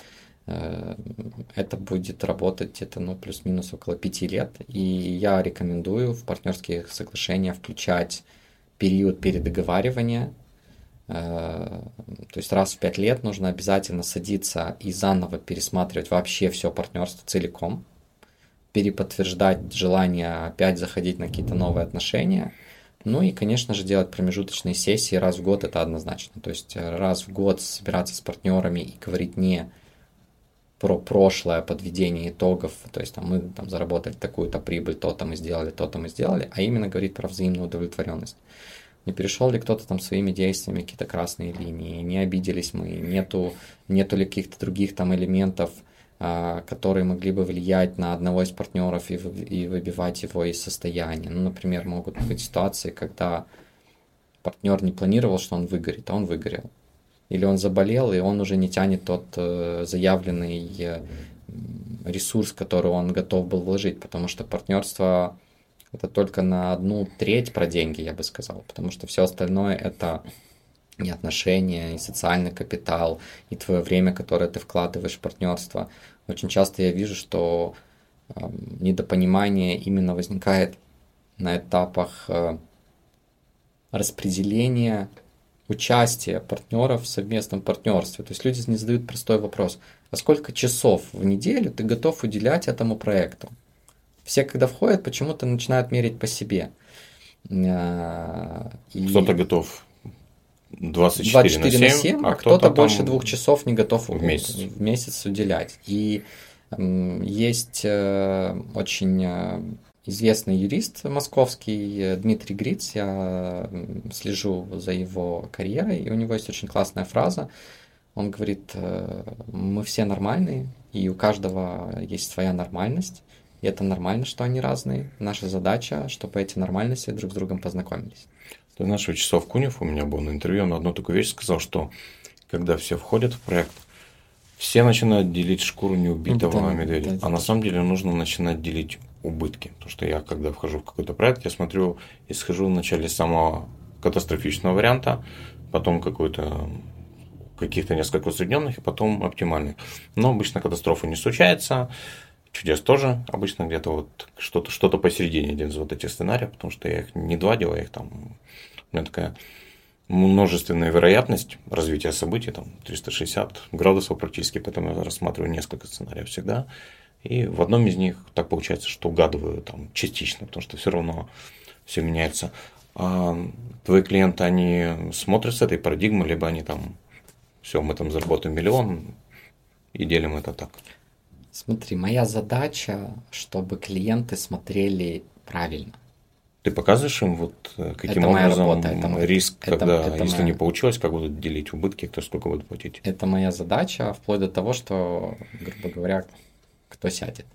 это 0.47 1.77
будет 1.77 2.23
работать 2.23 2.77
где-то 2.77 3.01
ну, 3.01 3.17
плюс-минус 3.17 3.73
около 3.75 3.97
пяти 3.97 4.29
лет. 4.29 4.53
И 4.69 4.81
я 4.81 5.43
рекомендую 5.43 6.13
в 6.13 6.25
партнерские 6.25 6.87
соглашения 6.89 7.53
включать 7.53 8.23
период 8.79 9.21
передоговаривания. 9.21 10.33
Э, 11.09 11.83
то 12.33 12.39
есть 12.39 12.53
раз 12.53 12.75
в 12.75 12.79
пять 12.79 12.99
лет 12.99 13.25
нужно 13.25 13.49
обязательно 13.49 14.03
садиться 14.03 14.77
и 14.81 14.93
заново 14.93 15.39
пересматривать 15.39 16.11
вообще 16.11 16.51
все 16.51 16.71
партнерство 16.71 17.23
целиком, 17.27 17.85
переподтверждать 18.73 19.73
желание 19.73 20.47
опять 20.47 20.79
заходить 20.79 21.19
на 21.19 21.27
какие-то 21.27 21.55
новые 21.55 21.85
отношения. 21.85 22.53
Ну 23.05 23.23
и, 23.23 23.31
конечно 23.31 23.73
же, 23.73 23.85
делать 23.85 24.11
промежуточные 24.11 24.75
сессии 24.75 25.15
раз 25.17 25.39
в 25.39 25.43
год, 25.43 25.65
это 25.65 25.81
однозначно. 25.81 26.41
То 26.41 26.51
есть 26.51 26.77
э, 26.77 26.97
раз 26.97 27.27
в 27.27 27.33
год 27.33 27.61
собираться 27.61 28.15
с 28.15 28.21
партнерами 28.21 28.81
и 28.81 28.95
говорить 29.05 29.37
не 29.37 29.71
про 30.79 30.99
прошлое 30.99 31.63
подведение 31.63 32.31
итогов, 32.31 32.73
то 32.93 33.01
есть 33.01 33.15
там 33.15 33.27
мы 33.31 33.41
там 33.41 33.71
заработали 33.71 34.13
такую-то 34.15 34.59
прибыль, 34.59 34.95
то-то 34.95 35.25
мы 35.25 35.37
сделали, 35.37 35.71
то-то 35.71 35.99
мы 35.99 36.09
сделали, 36.09 36.51
а 36.53 36.61
именно 36.61 36.89
говорить 36.89 37.15
про 37.15 37.29
взаимную 37.29 37.67
удовлетворенность. 37.67 38.37
Не 39.07 39.13
перешел 39.13 39.51
ли 39.51 39.59
кто-то 39.59 39.87
там 39.87 40.01
своими 40.01 40.33
действиями 40.33 40.83
какие-то 40.83 41.07
красные 41.07 41.53
линии, 41.53 42.03
не 42.03 42.19
обиделись 42.19 42.75
мы, 42.75 42.89
нету, 42.89 43.55
нету 43.89 44.17
ли 44.17 44.27
каких-то 44.27 44.59
других 44.59 44.95
там 44.95 45.15
элементов, 45.15 45.71
а, 46.19 46.63
которые 46.63 47.05
могли 47.05 47.31
бы 47.31 47.45
влиять 47.45 47.99
на 47.99 48.13
одного 48.13 48.43
из 48.43 48.51
партнеров 48.51 49.11
и, 49.11 49.15
и 49.15 49.69
выбивать 49.69 50.23
его 50.25 50.45
из 50.45 50.61
состояния. 50.61 51.31
Ну, 51.31 51.43
например, 51.43 51.87
могут 51.87 52.21
быть 52.23 52.41
ситуации, 52.41 52.91
когда 52.91 53.47
партнер 54.43 54.83
не 54.83 54.93
планировал, 54.93 55.39
что 55.39 55.57
он 55.57 55.67
выгорит, 55.67 56.11
а 56.11 56.15
он 56.15 56.27
выгорел 56.27 56.65
или 57.29 57.45
он 57.45 57.59
заболел, 57.59 58.13
и 58.13 58.19
он 58.19 58.41
уже 58.41 58.57
не 58.57 58.69
тянет 58.69 59.05
тот 59.05 59.25
э, 59.37 59.85
заявленный 59.87 60.71
э, 60.79 61.03
ресурс, 62.05 62.53
который 62.53 62.91
он 62.91 63.13
готов 63.13 63.47
был 63.49 63.63
вложить, 63.63 64.01
потому 64.01 64.29
что 64.29 64.45
партнерство 64.45 65.37
это 65.93 66.09
только 66.09 66.43
на 66.43 66.73
одну 66.73 67.09
треть 67.19 67.53
про 67.53 67.67
деньги, 67.67 68.03
я 68.03 68.13
бы 68.13 68.23
сказал, 68.23 68.65
потому 68.67 68.91
что 68.91 69.07
все 69.07 69.25
остальное 69.25 69.75
это 69.75 70.23
и 70.99 71.11
отношения, 71.11 71.95
и 71.95 71.99
социальный 71.99 72.51
капитал, 72.51 73.21
и 73.51 73.57
твое 73.57 73.83
время, 73.83 74.13
которое 74.13 74.49
ты 74.49 74.61
вкладываешь 74.61 75.17
в 75.17 75.21
партнерство. 75.21 75.91
Очень 76.27 76.49
часто 76.49 76.83
я 76.83 76.93
вижу, 76.93 77.15
что 77.15 77.75
э, 78.29 78.41
недопонимание 78.81 79.77
именно 79.77 80.15
возникает 80.15 80.77
на 81.39 81.59
этапах 81.59 82.25
э, 82.29 82.57
распределения 83.91 85.09
участие 85.69 86.41
партнеров 86.41 87.03
в 87.05 87.07
совместном 87.07 87.61
партнерстве. 87.61 88.25
То 88.25 88.33
есть 88.33 88.45
люди 88.45 88.63
не 88.69 88.77
задают 88.77 89.07
простой 89.07 89.39
вопрос, 89.39 89.79
а 90.11 90.17
сколько 90.17 90.53
часов 90.53 91.03
в 91.13 91.25
неделю 91.25 91.71
ты 91.71 91.83
готов 91.83 92.23
уделять 92.25 92.69
этому 92.69 92.97
проекту? 92.97 93.49
Все, 94.25 94.45
когда 94.45 94.67
входят, 94.67 95.03
почему-то 95.03 95.47
начинают 95.47 95.91
мерить 95.91 96.19
по 96.19 96.27
себе. 96.27 96.71
А, 97.51 98.71
и... 98.93 99.07
Кто-то 99.09 99.35
готов 99.35 99.85
24, 100.73 101.33
24 101.33 101.79
на 101.79 101.91
7, 101.91 102.03
7 102.03 102.27
а, 102.27 102.31
а 102.31 102.35
кто-то, 102.35 102.71
больше 102.71 103.03
двух 103.03 103.25
часов 103.25 103.67
не 103.67 103.73
готов 103.73 104.09
в 104.09 104.23
месяц, 104.23 104.57
в 104.57 104.81
месяц 104.81 105.25
уделять. 105.25 105.79
И 105.87 106.23
есть 106.77 107.83
э, 107.85 108.61
очень 108.75 109.25
э, 109.25 109.61
известный 110.07 110.57
юрист 110.57 111.05
московский 111.05 112.01
э, 112.01 112.17
Дмитрий 112.17 112.55
Гриц, 112.55 112.95
я 112.95 113.69
слежу 114.13 114.67
за 114.73 114.93
его 114.93 115.49
карьерой, 115.53 115.99
и 115.99 116.11
у 116.11 116.15
него 116.15 116.35
есть 116.35 116.49
очень 116.49 116.69
классная 116.69 117.05
фраза. 117.05 117.51
Он 118.15 118.31
говорит, 118.31 118.73
мы 119.53 119.85
все 119.85 120.07
нормальные, 120.07 120.69
и 120.95 121.07
у 121.11 121.15
каждого 121.15 122.01
есть 122.01 122.31
своя 122.31 122.55
нормальность, 122.55 123.23
и 123.61 123.67
это 123.67 123.85
нормально, 123.85 124.25
что 124.25 124.45
они 124.45 124.61
разные. 124.61 125.11
Наша 125.19 125.49
задача, 125.49 126.09
чтобы 126.09 126.41
эти 126.41 126.59
нормальности 126.59 127.11
друг 127.11 127.33
с 127.33 127.35
другом 127.35 127.59
познакомились. 127.59 128.27
Ты 128.77 128.85
знаешь, 128.85 129.09
Вячеслав 129.09 129.47
Кунев 129.47 129.81
у 129.81 129.85
меня 129.85 130.05
был 130.05 130.21
на 130.21 130.31
интервью, 130.31 130.65
он 130.65 130.73
одну 130.75 130.93
такую 130.93 131.17
вещь 131.17 131.31
сказал, 131.31 131.61
что 131.61 131.91
когда 132.51 132.77
все 132.77 132.97
входят 132.97 133.35
в 133.35 133.41
проект, 133.41 133.73
все 134.59 134.83
начинают 134.85 135.33
делить 135.33 135.61
шкуру 135.61 135.95
неубитого 135.95 136.61
да, 136.61 136.73
медведя. 136.73 137.11
Да, 137.11 137.17
да, 137.17 137.27
а 137.27 137.31
на 137.31 137.39
самом 137.39 137.63
деле 137.63 137.83
нужно 137.83 138.13
начинать 138.15 138.63
делить 138.63 138.99
убытки. 139.27 139.69
Потому 139.75 139.91
что 139.91 140.07
я, 140.07 140.21
когда 140.21 140.53
вхожу 140.53 140.79
в 140.79 140.85
какой-то 140.85 141.15
проект, 141.15 141.45
я 141.45 141.51
смотрю 141.51 141.99
и 142.29 142.35
схожу 142.35 142.67
вначале 142.67 143.09
самого 143.09 143.69
катастрофичного 144.01 144.75
варианта, 144.75 145.25
потом 145.73 146.01
какой-то 146.01 146.71
каких-то 147.59 147.95
несколько 147.95 148.29
усредненных 148.29 148.79
и 148.79 148.81
потом 148.81 149.25
оптимальных. 149.25 149.77
Но 150.15 150.31
обычно 150.31 150.61
катастрофа 150.61 151.07
не 151.07 151.17
случается. 151.17 151.91
Чудес 152.53 152.81
тоже 152.81 153.25
обычно 153.29 153.65
где-то 153.65 153.91
вот 153.91 154.29
что-то 154.39 154.71
что 154.71 154.89
посередине 154.91 155.53
один 155.53 155.69
из 155.69 155.77
вот 155.77 155.93
этих 155.93 156.11
сценариев, 156.11 156.53
потому 156.53 156.71
что 156.71 156.89
я 156.89 157.01
их 157.01 157.15
не 157.15 157.37
два 157.37 157.57
делаю, 157.57 157.79
я 157.79 157.85
их 157.85 157.91
там, 157.91 158.39
у 158.93 158.97
меня 158.97 159.05
такая 159.05 159.37
множественная 160.09 160.91
вероятность 160.91 161.59
развития 161.71 162.13
событий, 162.13 162.53
там 162.53 162.67
360 162.85 163.61
градусов 163.73 164.19
практически, 164.19 164.59
поэтому 164.59 164.95
я 164.95 165.05
рассматриваю 165.05 165.51
несколько 165.51 165.87
сценариев 165.87 166.29
всегда. 166.29 166.67
И 167.27 167.47
в 167.47 167.61
одном 167.61 167.87
из 167.89 167.97
них 167.97 168.17
так 168.35 168.49
получается, 168.49 168.89
что 168.89 169.09
угадываю 169.09 169.61
там 169.61 169.91
частично, 169.93 170.47
потому 170.47 170.63
что 170.63 170.77
все 170.77 170.91
равно 170.91 171.29
все 171.85 172.01
меняется. 172.01 172.53
А 172.95 173.37
твои 173.85 174.03
клиенты, 174.03 174.45
они 174.45 175.13
смотрят 175.13 175.55
с 175.55 175.61
этой 175.61 175.77
парадигмы, 175.77 176.27
либо 176.27 176.47
они 176.47 176.63
там, 176.63 176.97
все, 177.63 177.83
мы 177.83 177.95
там 177.95 178.13
заработаем 178.13 178.55
миллион 178.55 179.15
и 179.93 180.05
делим 180.05 180.37
это 180.37 180.53
так. 180.53 180.71
Смотри, 181.51 181.97
моя 181.97 182.25
задача, 182.25 183.11
чтобы 183.31 183.77
клиенты 183.77 184.37
смотрели 184.37 185.25
правильно. 185.47 185.95
Ты 186.63 186.71
показываешь 186.71 187.23
им, 187.23 187.35
вот 187.37 187.75
э, 187.77 187.95
каким 187.97 188.25
это 188.25 188.29
образом 188.29 188.69
работа, 188.69 188.89
это 188.89 189.25
риск, 189.25 189.57
это, 189.63 189.79
когда, 189.79 190.07
это 190.07 190.23
если 190.23 190.43
моя... 190.43 190.47
не 190.47 190.53
получилось, 190.53 190.99
как 190.99 191.13
будут 191.13 191.41
делить 191.41 191.73
убытки, 191.73 192.07
кто 192.07 192.21
сколько 192.21 192.49
будет 192.49 192.67
платить? 192.67 193.01
Это 193.05 193.27
моя 193.27 193.51
задача, 193.51 194.13
вплоть 194.13 194.41
до 194.41 194.49
того, 194.49 194.73
что, 194.73 195.37
грубо 195.61 195.95
говоря, 195.95 196.25
кто 196.89 197.09
сядет. 197.09 197.47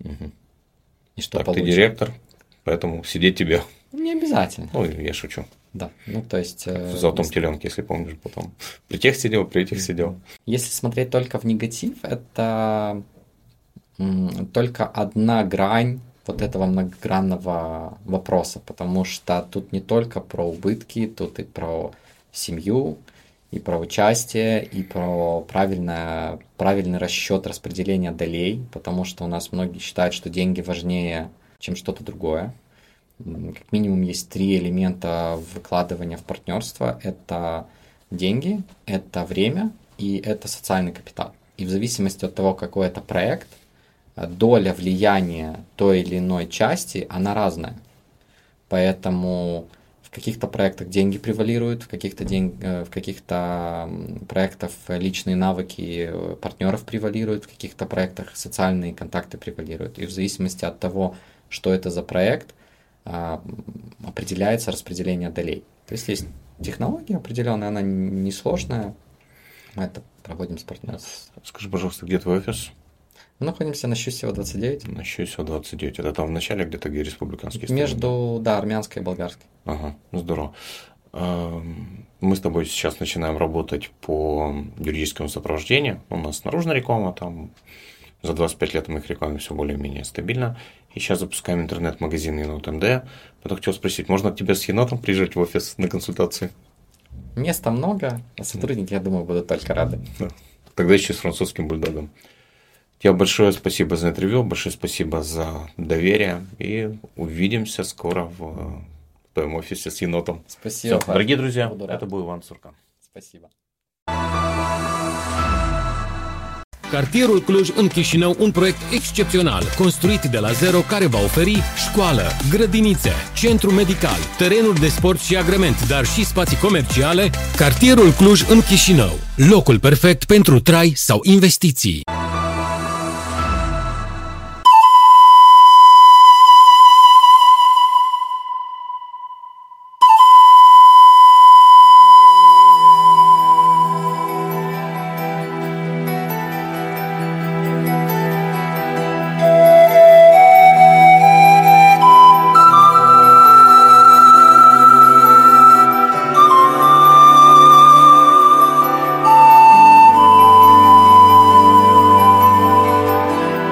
Угу. 0.00 0.30
И 1.16 1.20
что 1.20 1.38
так, 1.38 1.46
получит. 1.46 1.64
ты 1.64 1.70
директор, 1.70 2.12
поэтому 2.64 3.04
сидеть 3.04 3.38
тебе. 3.38 3.62
Не 3.92 4.12
обязательно. 4.12 4.68
Ну, 4.72 4.84
я 4.84 5.12
шучу. 5.12 5.46
Да, 5.72 5.90
ну 6.06 6.22
то 6.22 6.38
есть... 6.38 6.66
В 6.66 6.96
золотом 6.96 7.24
теленке, 7.24 7.68
если 7.68 7.82
помнишь, 7.82 8.16
потом. 8.22 8.52
При 8.88 8.98
тех 8.98 9.16
сидел, 9.16 9.44
при 9.44 9.62
этих 9.62 9.80
сидел. 9.80 10.20
Если 10.46 10.70
смотреть 10.70 11.10
только 11.10 11.38
в 11.38 11.44
негатив, 11.44 11.96
это 12.02 13.02
только 14.52 14.86
одна 14.86 15.44
грань 15.44 16.00
вот 16.26 16.42
этого 16.42 16.66
многогранного 16.66 17.98
вопроса, 18.04 18.60
потому 18.64 19.04
что 19.04 19.46
тут 19.50 19.72
не 19.72 19.80
только 19.80 20.20
про 20.20 20.44
убытки, 20.44 21.06
тут 21.06 21.38
и 21.38 21.44
про 21.44 21.92
семью, 22.32 22.98
и 23.54 23.60
про 23.60 23.78
участие, 23.78 24.64
и 24.64 24.82
про 24.82 25.40
правильное, 25.40 26.40
правильный 26.56 26.98
расчет 26.98 27.46
распределения 27.46 28.10
долей, 28.10 28.66
потому 28.72 29.04
что 29.04 29.22
у 29.22 29.28
нас 29.28 29.52
многие 29.52 29.78
считают, 29.78 30.12
что 30.12 30.28
деньги 30.28 30.60
важнее, 30.60 31.30
чем 31.60 31.76
что-то 31.76 32.02
другое. 32.02 32.52
Как 33.18 33.70
минимум 33.70 34.02
есть 34.02 34.28
три 34.28 34.58
элемента 34.58 35.38
выкладывания 35.54 36.16
в 36.16 36.24
партнерство. 36.24 36.98
Это 37.04 37.68
деньги, 38.10 38.60
это 38.86 39.24
время 39.24 39.70
и 39.98 40.16
это 40.16 40.48
социальный 40.48 40.90
капитал. 40.90 41.32
И 41.56 41.64
в 41.64 41.70
зависимости 41.70 42.24
от 42.24 42.34
того, 42.34 42.54
какой 42.54 42.88
это 42.88 43.00
проект– 43.00 43.46
доля 44.16 44.74
влияния 44.74 45.60
той 45.76 46.00
или 46.00 46.18
иной 46.18 46.48
части, 46.48 47.06
она 47.08 47.34
разная. 47.34 47.76
Поэтому 48.68 49.68
каких-то 50.14 50.46
проектах 50.46 50.88
деньги 50.88 51.18
превалируют, 51.18 51.82
в 51.82 51.88
каких-то, 51.88 52.24
день, 52.24 52.56
э, 52.62 52.84
в 52.84 52.90
каких-то 52.90 53.90
проектах 54.28 54.70
личные 54.88 55.36
навыки 55.36 56.12
партнеров 56.40 56.84
превалируют, 56.84 57.44
в 57.44 57.48
каких-то 57.48 57.86
проектах 57.86 58.36
социальные 58.36 58.94
контакты 58.94 59.38
превалируют. 59.38 59.98
И 59.98 60.06
в 60.06 60.10
зависимости 60.10 60.64
от 60.64 60.78
того, 60.78 61.16
что 61.48 61.72
это 61.72 61.90
за 61.90 62.02
проект, 62.02 62.54
а, 63.04 63.42
определяется 64.04 64.70
распределение 64.70 65.30
долей. 65.30 65.64
То 65.86 65.92
есть 65.92 66.08
есть 66.08 66.26
технология 66.60 67.16
определенная, 67.16 67.68
она 67.68 67.82
несложная. 67.82 68.94
Мы 69.74 69.84
это 69.84 70.02
проводим 70.22 70.58
с 70.58 70.62
партнером. 70.62 71.00
Скажи, 71.42 71.68
пожалуйста, 71.68 72.06
где 72.06 72.18
твой 72.18 72.38
офис? 72.38 72.70
Находимся 73.44 73.88
на 73.88 73.94
Щусева 73.94 74.32
29. 74.32 74.88
На 74.88 75.04
Щусева 75.04 75.44
29. 75.44 75.98
Это 75.98 76.12
там 76.12 76.26
в 76.26 76.30
начале 76.30 76.64
где-то, 76.64 76.88
где 76.88 77.02
республиканский 77.02 77.72
Между, 77.72 78.38
да, 78.40 78.58
армянской 78.58 79.02
и 79.02 79.04
болгарской. 79.04 79.44
Ага, 79.64 79.94
здорово. 80.12 80.54
Мы 81.12 82.36
с 82.36 82.40
тобой 82.40 82.64
сейчас 82.66 83.00
начинаем 83.00 83.36
работать 83.36 83.90
по 84.00 84.54
юридическому 84.78 85.28
сопровождению. 85.28 86.00
У 86.10 86.16
нас 86.16 86.44
наружная 86.44 86.74
реклама, 86.74 87.12
там 87.12 87.50
за 88.22 88.32
25 88.32 88.74
лет 88.74 88.88
мы 88.88 89.00
их 89.00 89.10
рекламируем 89.10 89.40
все 89.40 89.54
более-менее 89.54 90.04
стабильно. 90.04 90.58
И 90.94 91.00
сейчас 91.00 91.20
запускаем 91.20 91.60
интернет-магазин 91.60 92.38
Енот 92.38 92.66
МД. 92.66 93.04
Потом 93.42 93.58
хотел 93.58 93.74
спросить, 93.74 94.08
можно 94.08 94.32
к 94.32 94.36
тебе 94.36 94.54
с 94.54 94.64
енотом 94.68 94.98
приезжать 94.98 95.36
в 95.36 95.40
офис 95.40 95.76
на 95.76 95.88
консультации? 95.88 96.50
Места 97.36 97.70
много, 97.70 98.22
а 98.38 98.44
сотрудники, 98.44 98.94
я 98.94 99.00
думаю, 99.00 99.24
будут 99.24 99.48
только 99.48 99.74
рады. 99.74 99.98
Тогда 100.74 100.94
еще 100.94 101.12
с 101.12 101.18
французским 101.18 101.68
бульдогом. 101.68 102.10
Тебе 103.03 103.13
большое 103.13 103.51
спасибо 103.53 103.95
за 103.95 104.09
интервью, 104.09 104.43
большое 104.43 104.73
спасибо 104.73 105.23
за 105.23 105.69
доверие. 105.77 106.45
И 106.57 106.89
увидимся 107.15 107.83
скоро 107.83 108.25
в 108.25 108.83
твоем 109.33 109.55
офисе 109.55 109.89
с 109.89 110.01
енотом. 110.01 110.43
Спасибо. 110.47 110.99
Все, 110.99 111.11
дорогие 111.11 111.37
друзья, 111.37 111.71
это 111.87 112.05
был 112.05 112.23
Иван 112.23 112.43
Суркан. 112.43 112.73
Спасибо. 113.01 113.49
Cartierul 116.91 117.41
Cluj 117.41 117.69
în 117.75 117.87
Chișinău 117.87 118.35
un 118.39 118.51
proiect 118.51 118.93
excepțional, 118.93 119.63
construit 119.77 120.21
de 120.21 120.37
la 120.37 120.51
zero 120.51 120.79
care 120.79 121.05
va 121.05 121.19
oferi 121.23 121.61
școală, 121.89 122.23
grădinițe, 122.49 123.11
centru 123.35 123.71
medical, 123.71 124.17
terenuri 124.37 124.79
de 124.79 124.87
sport 124.87 125.19
și 125.19 125.37
agrement, 125.37 125.87
dar 125.87 126.05
și 126.05 126.25
spații 126.25 126.57
comerciale. 126.57 127.29
Cartierul 127.55 128.11
Cluj 128.11 128.41
în 128.49 128.61
Chișinău, 128.61 129.19
locul 129.35 129.79
perfect 129.79 130.25
pentru 130.25 130.59
trai 130.59 130.91
sau 130.95 131.19
investiții. 131.23 132.01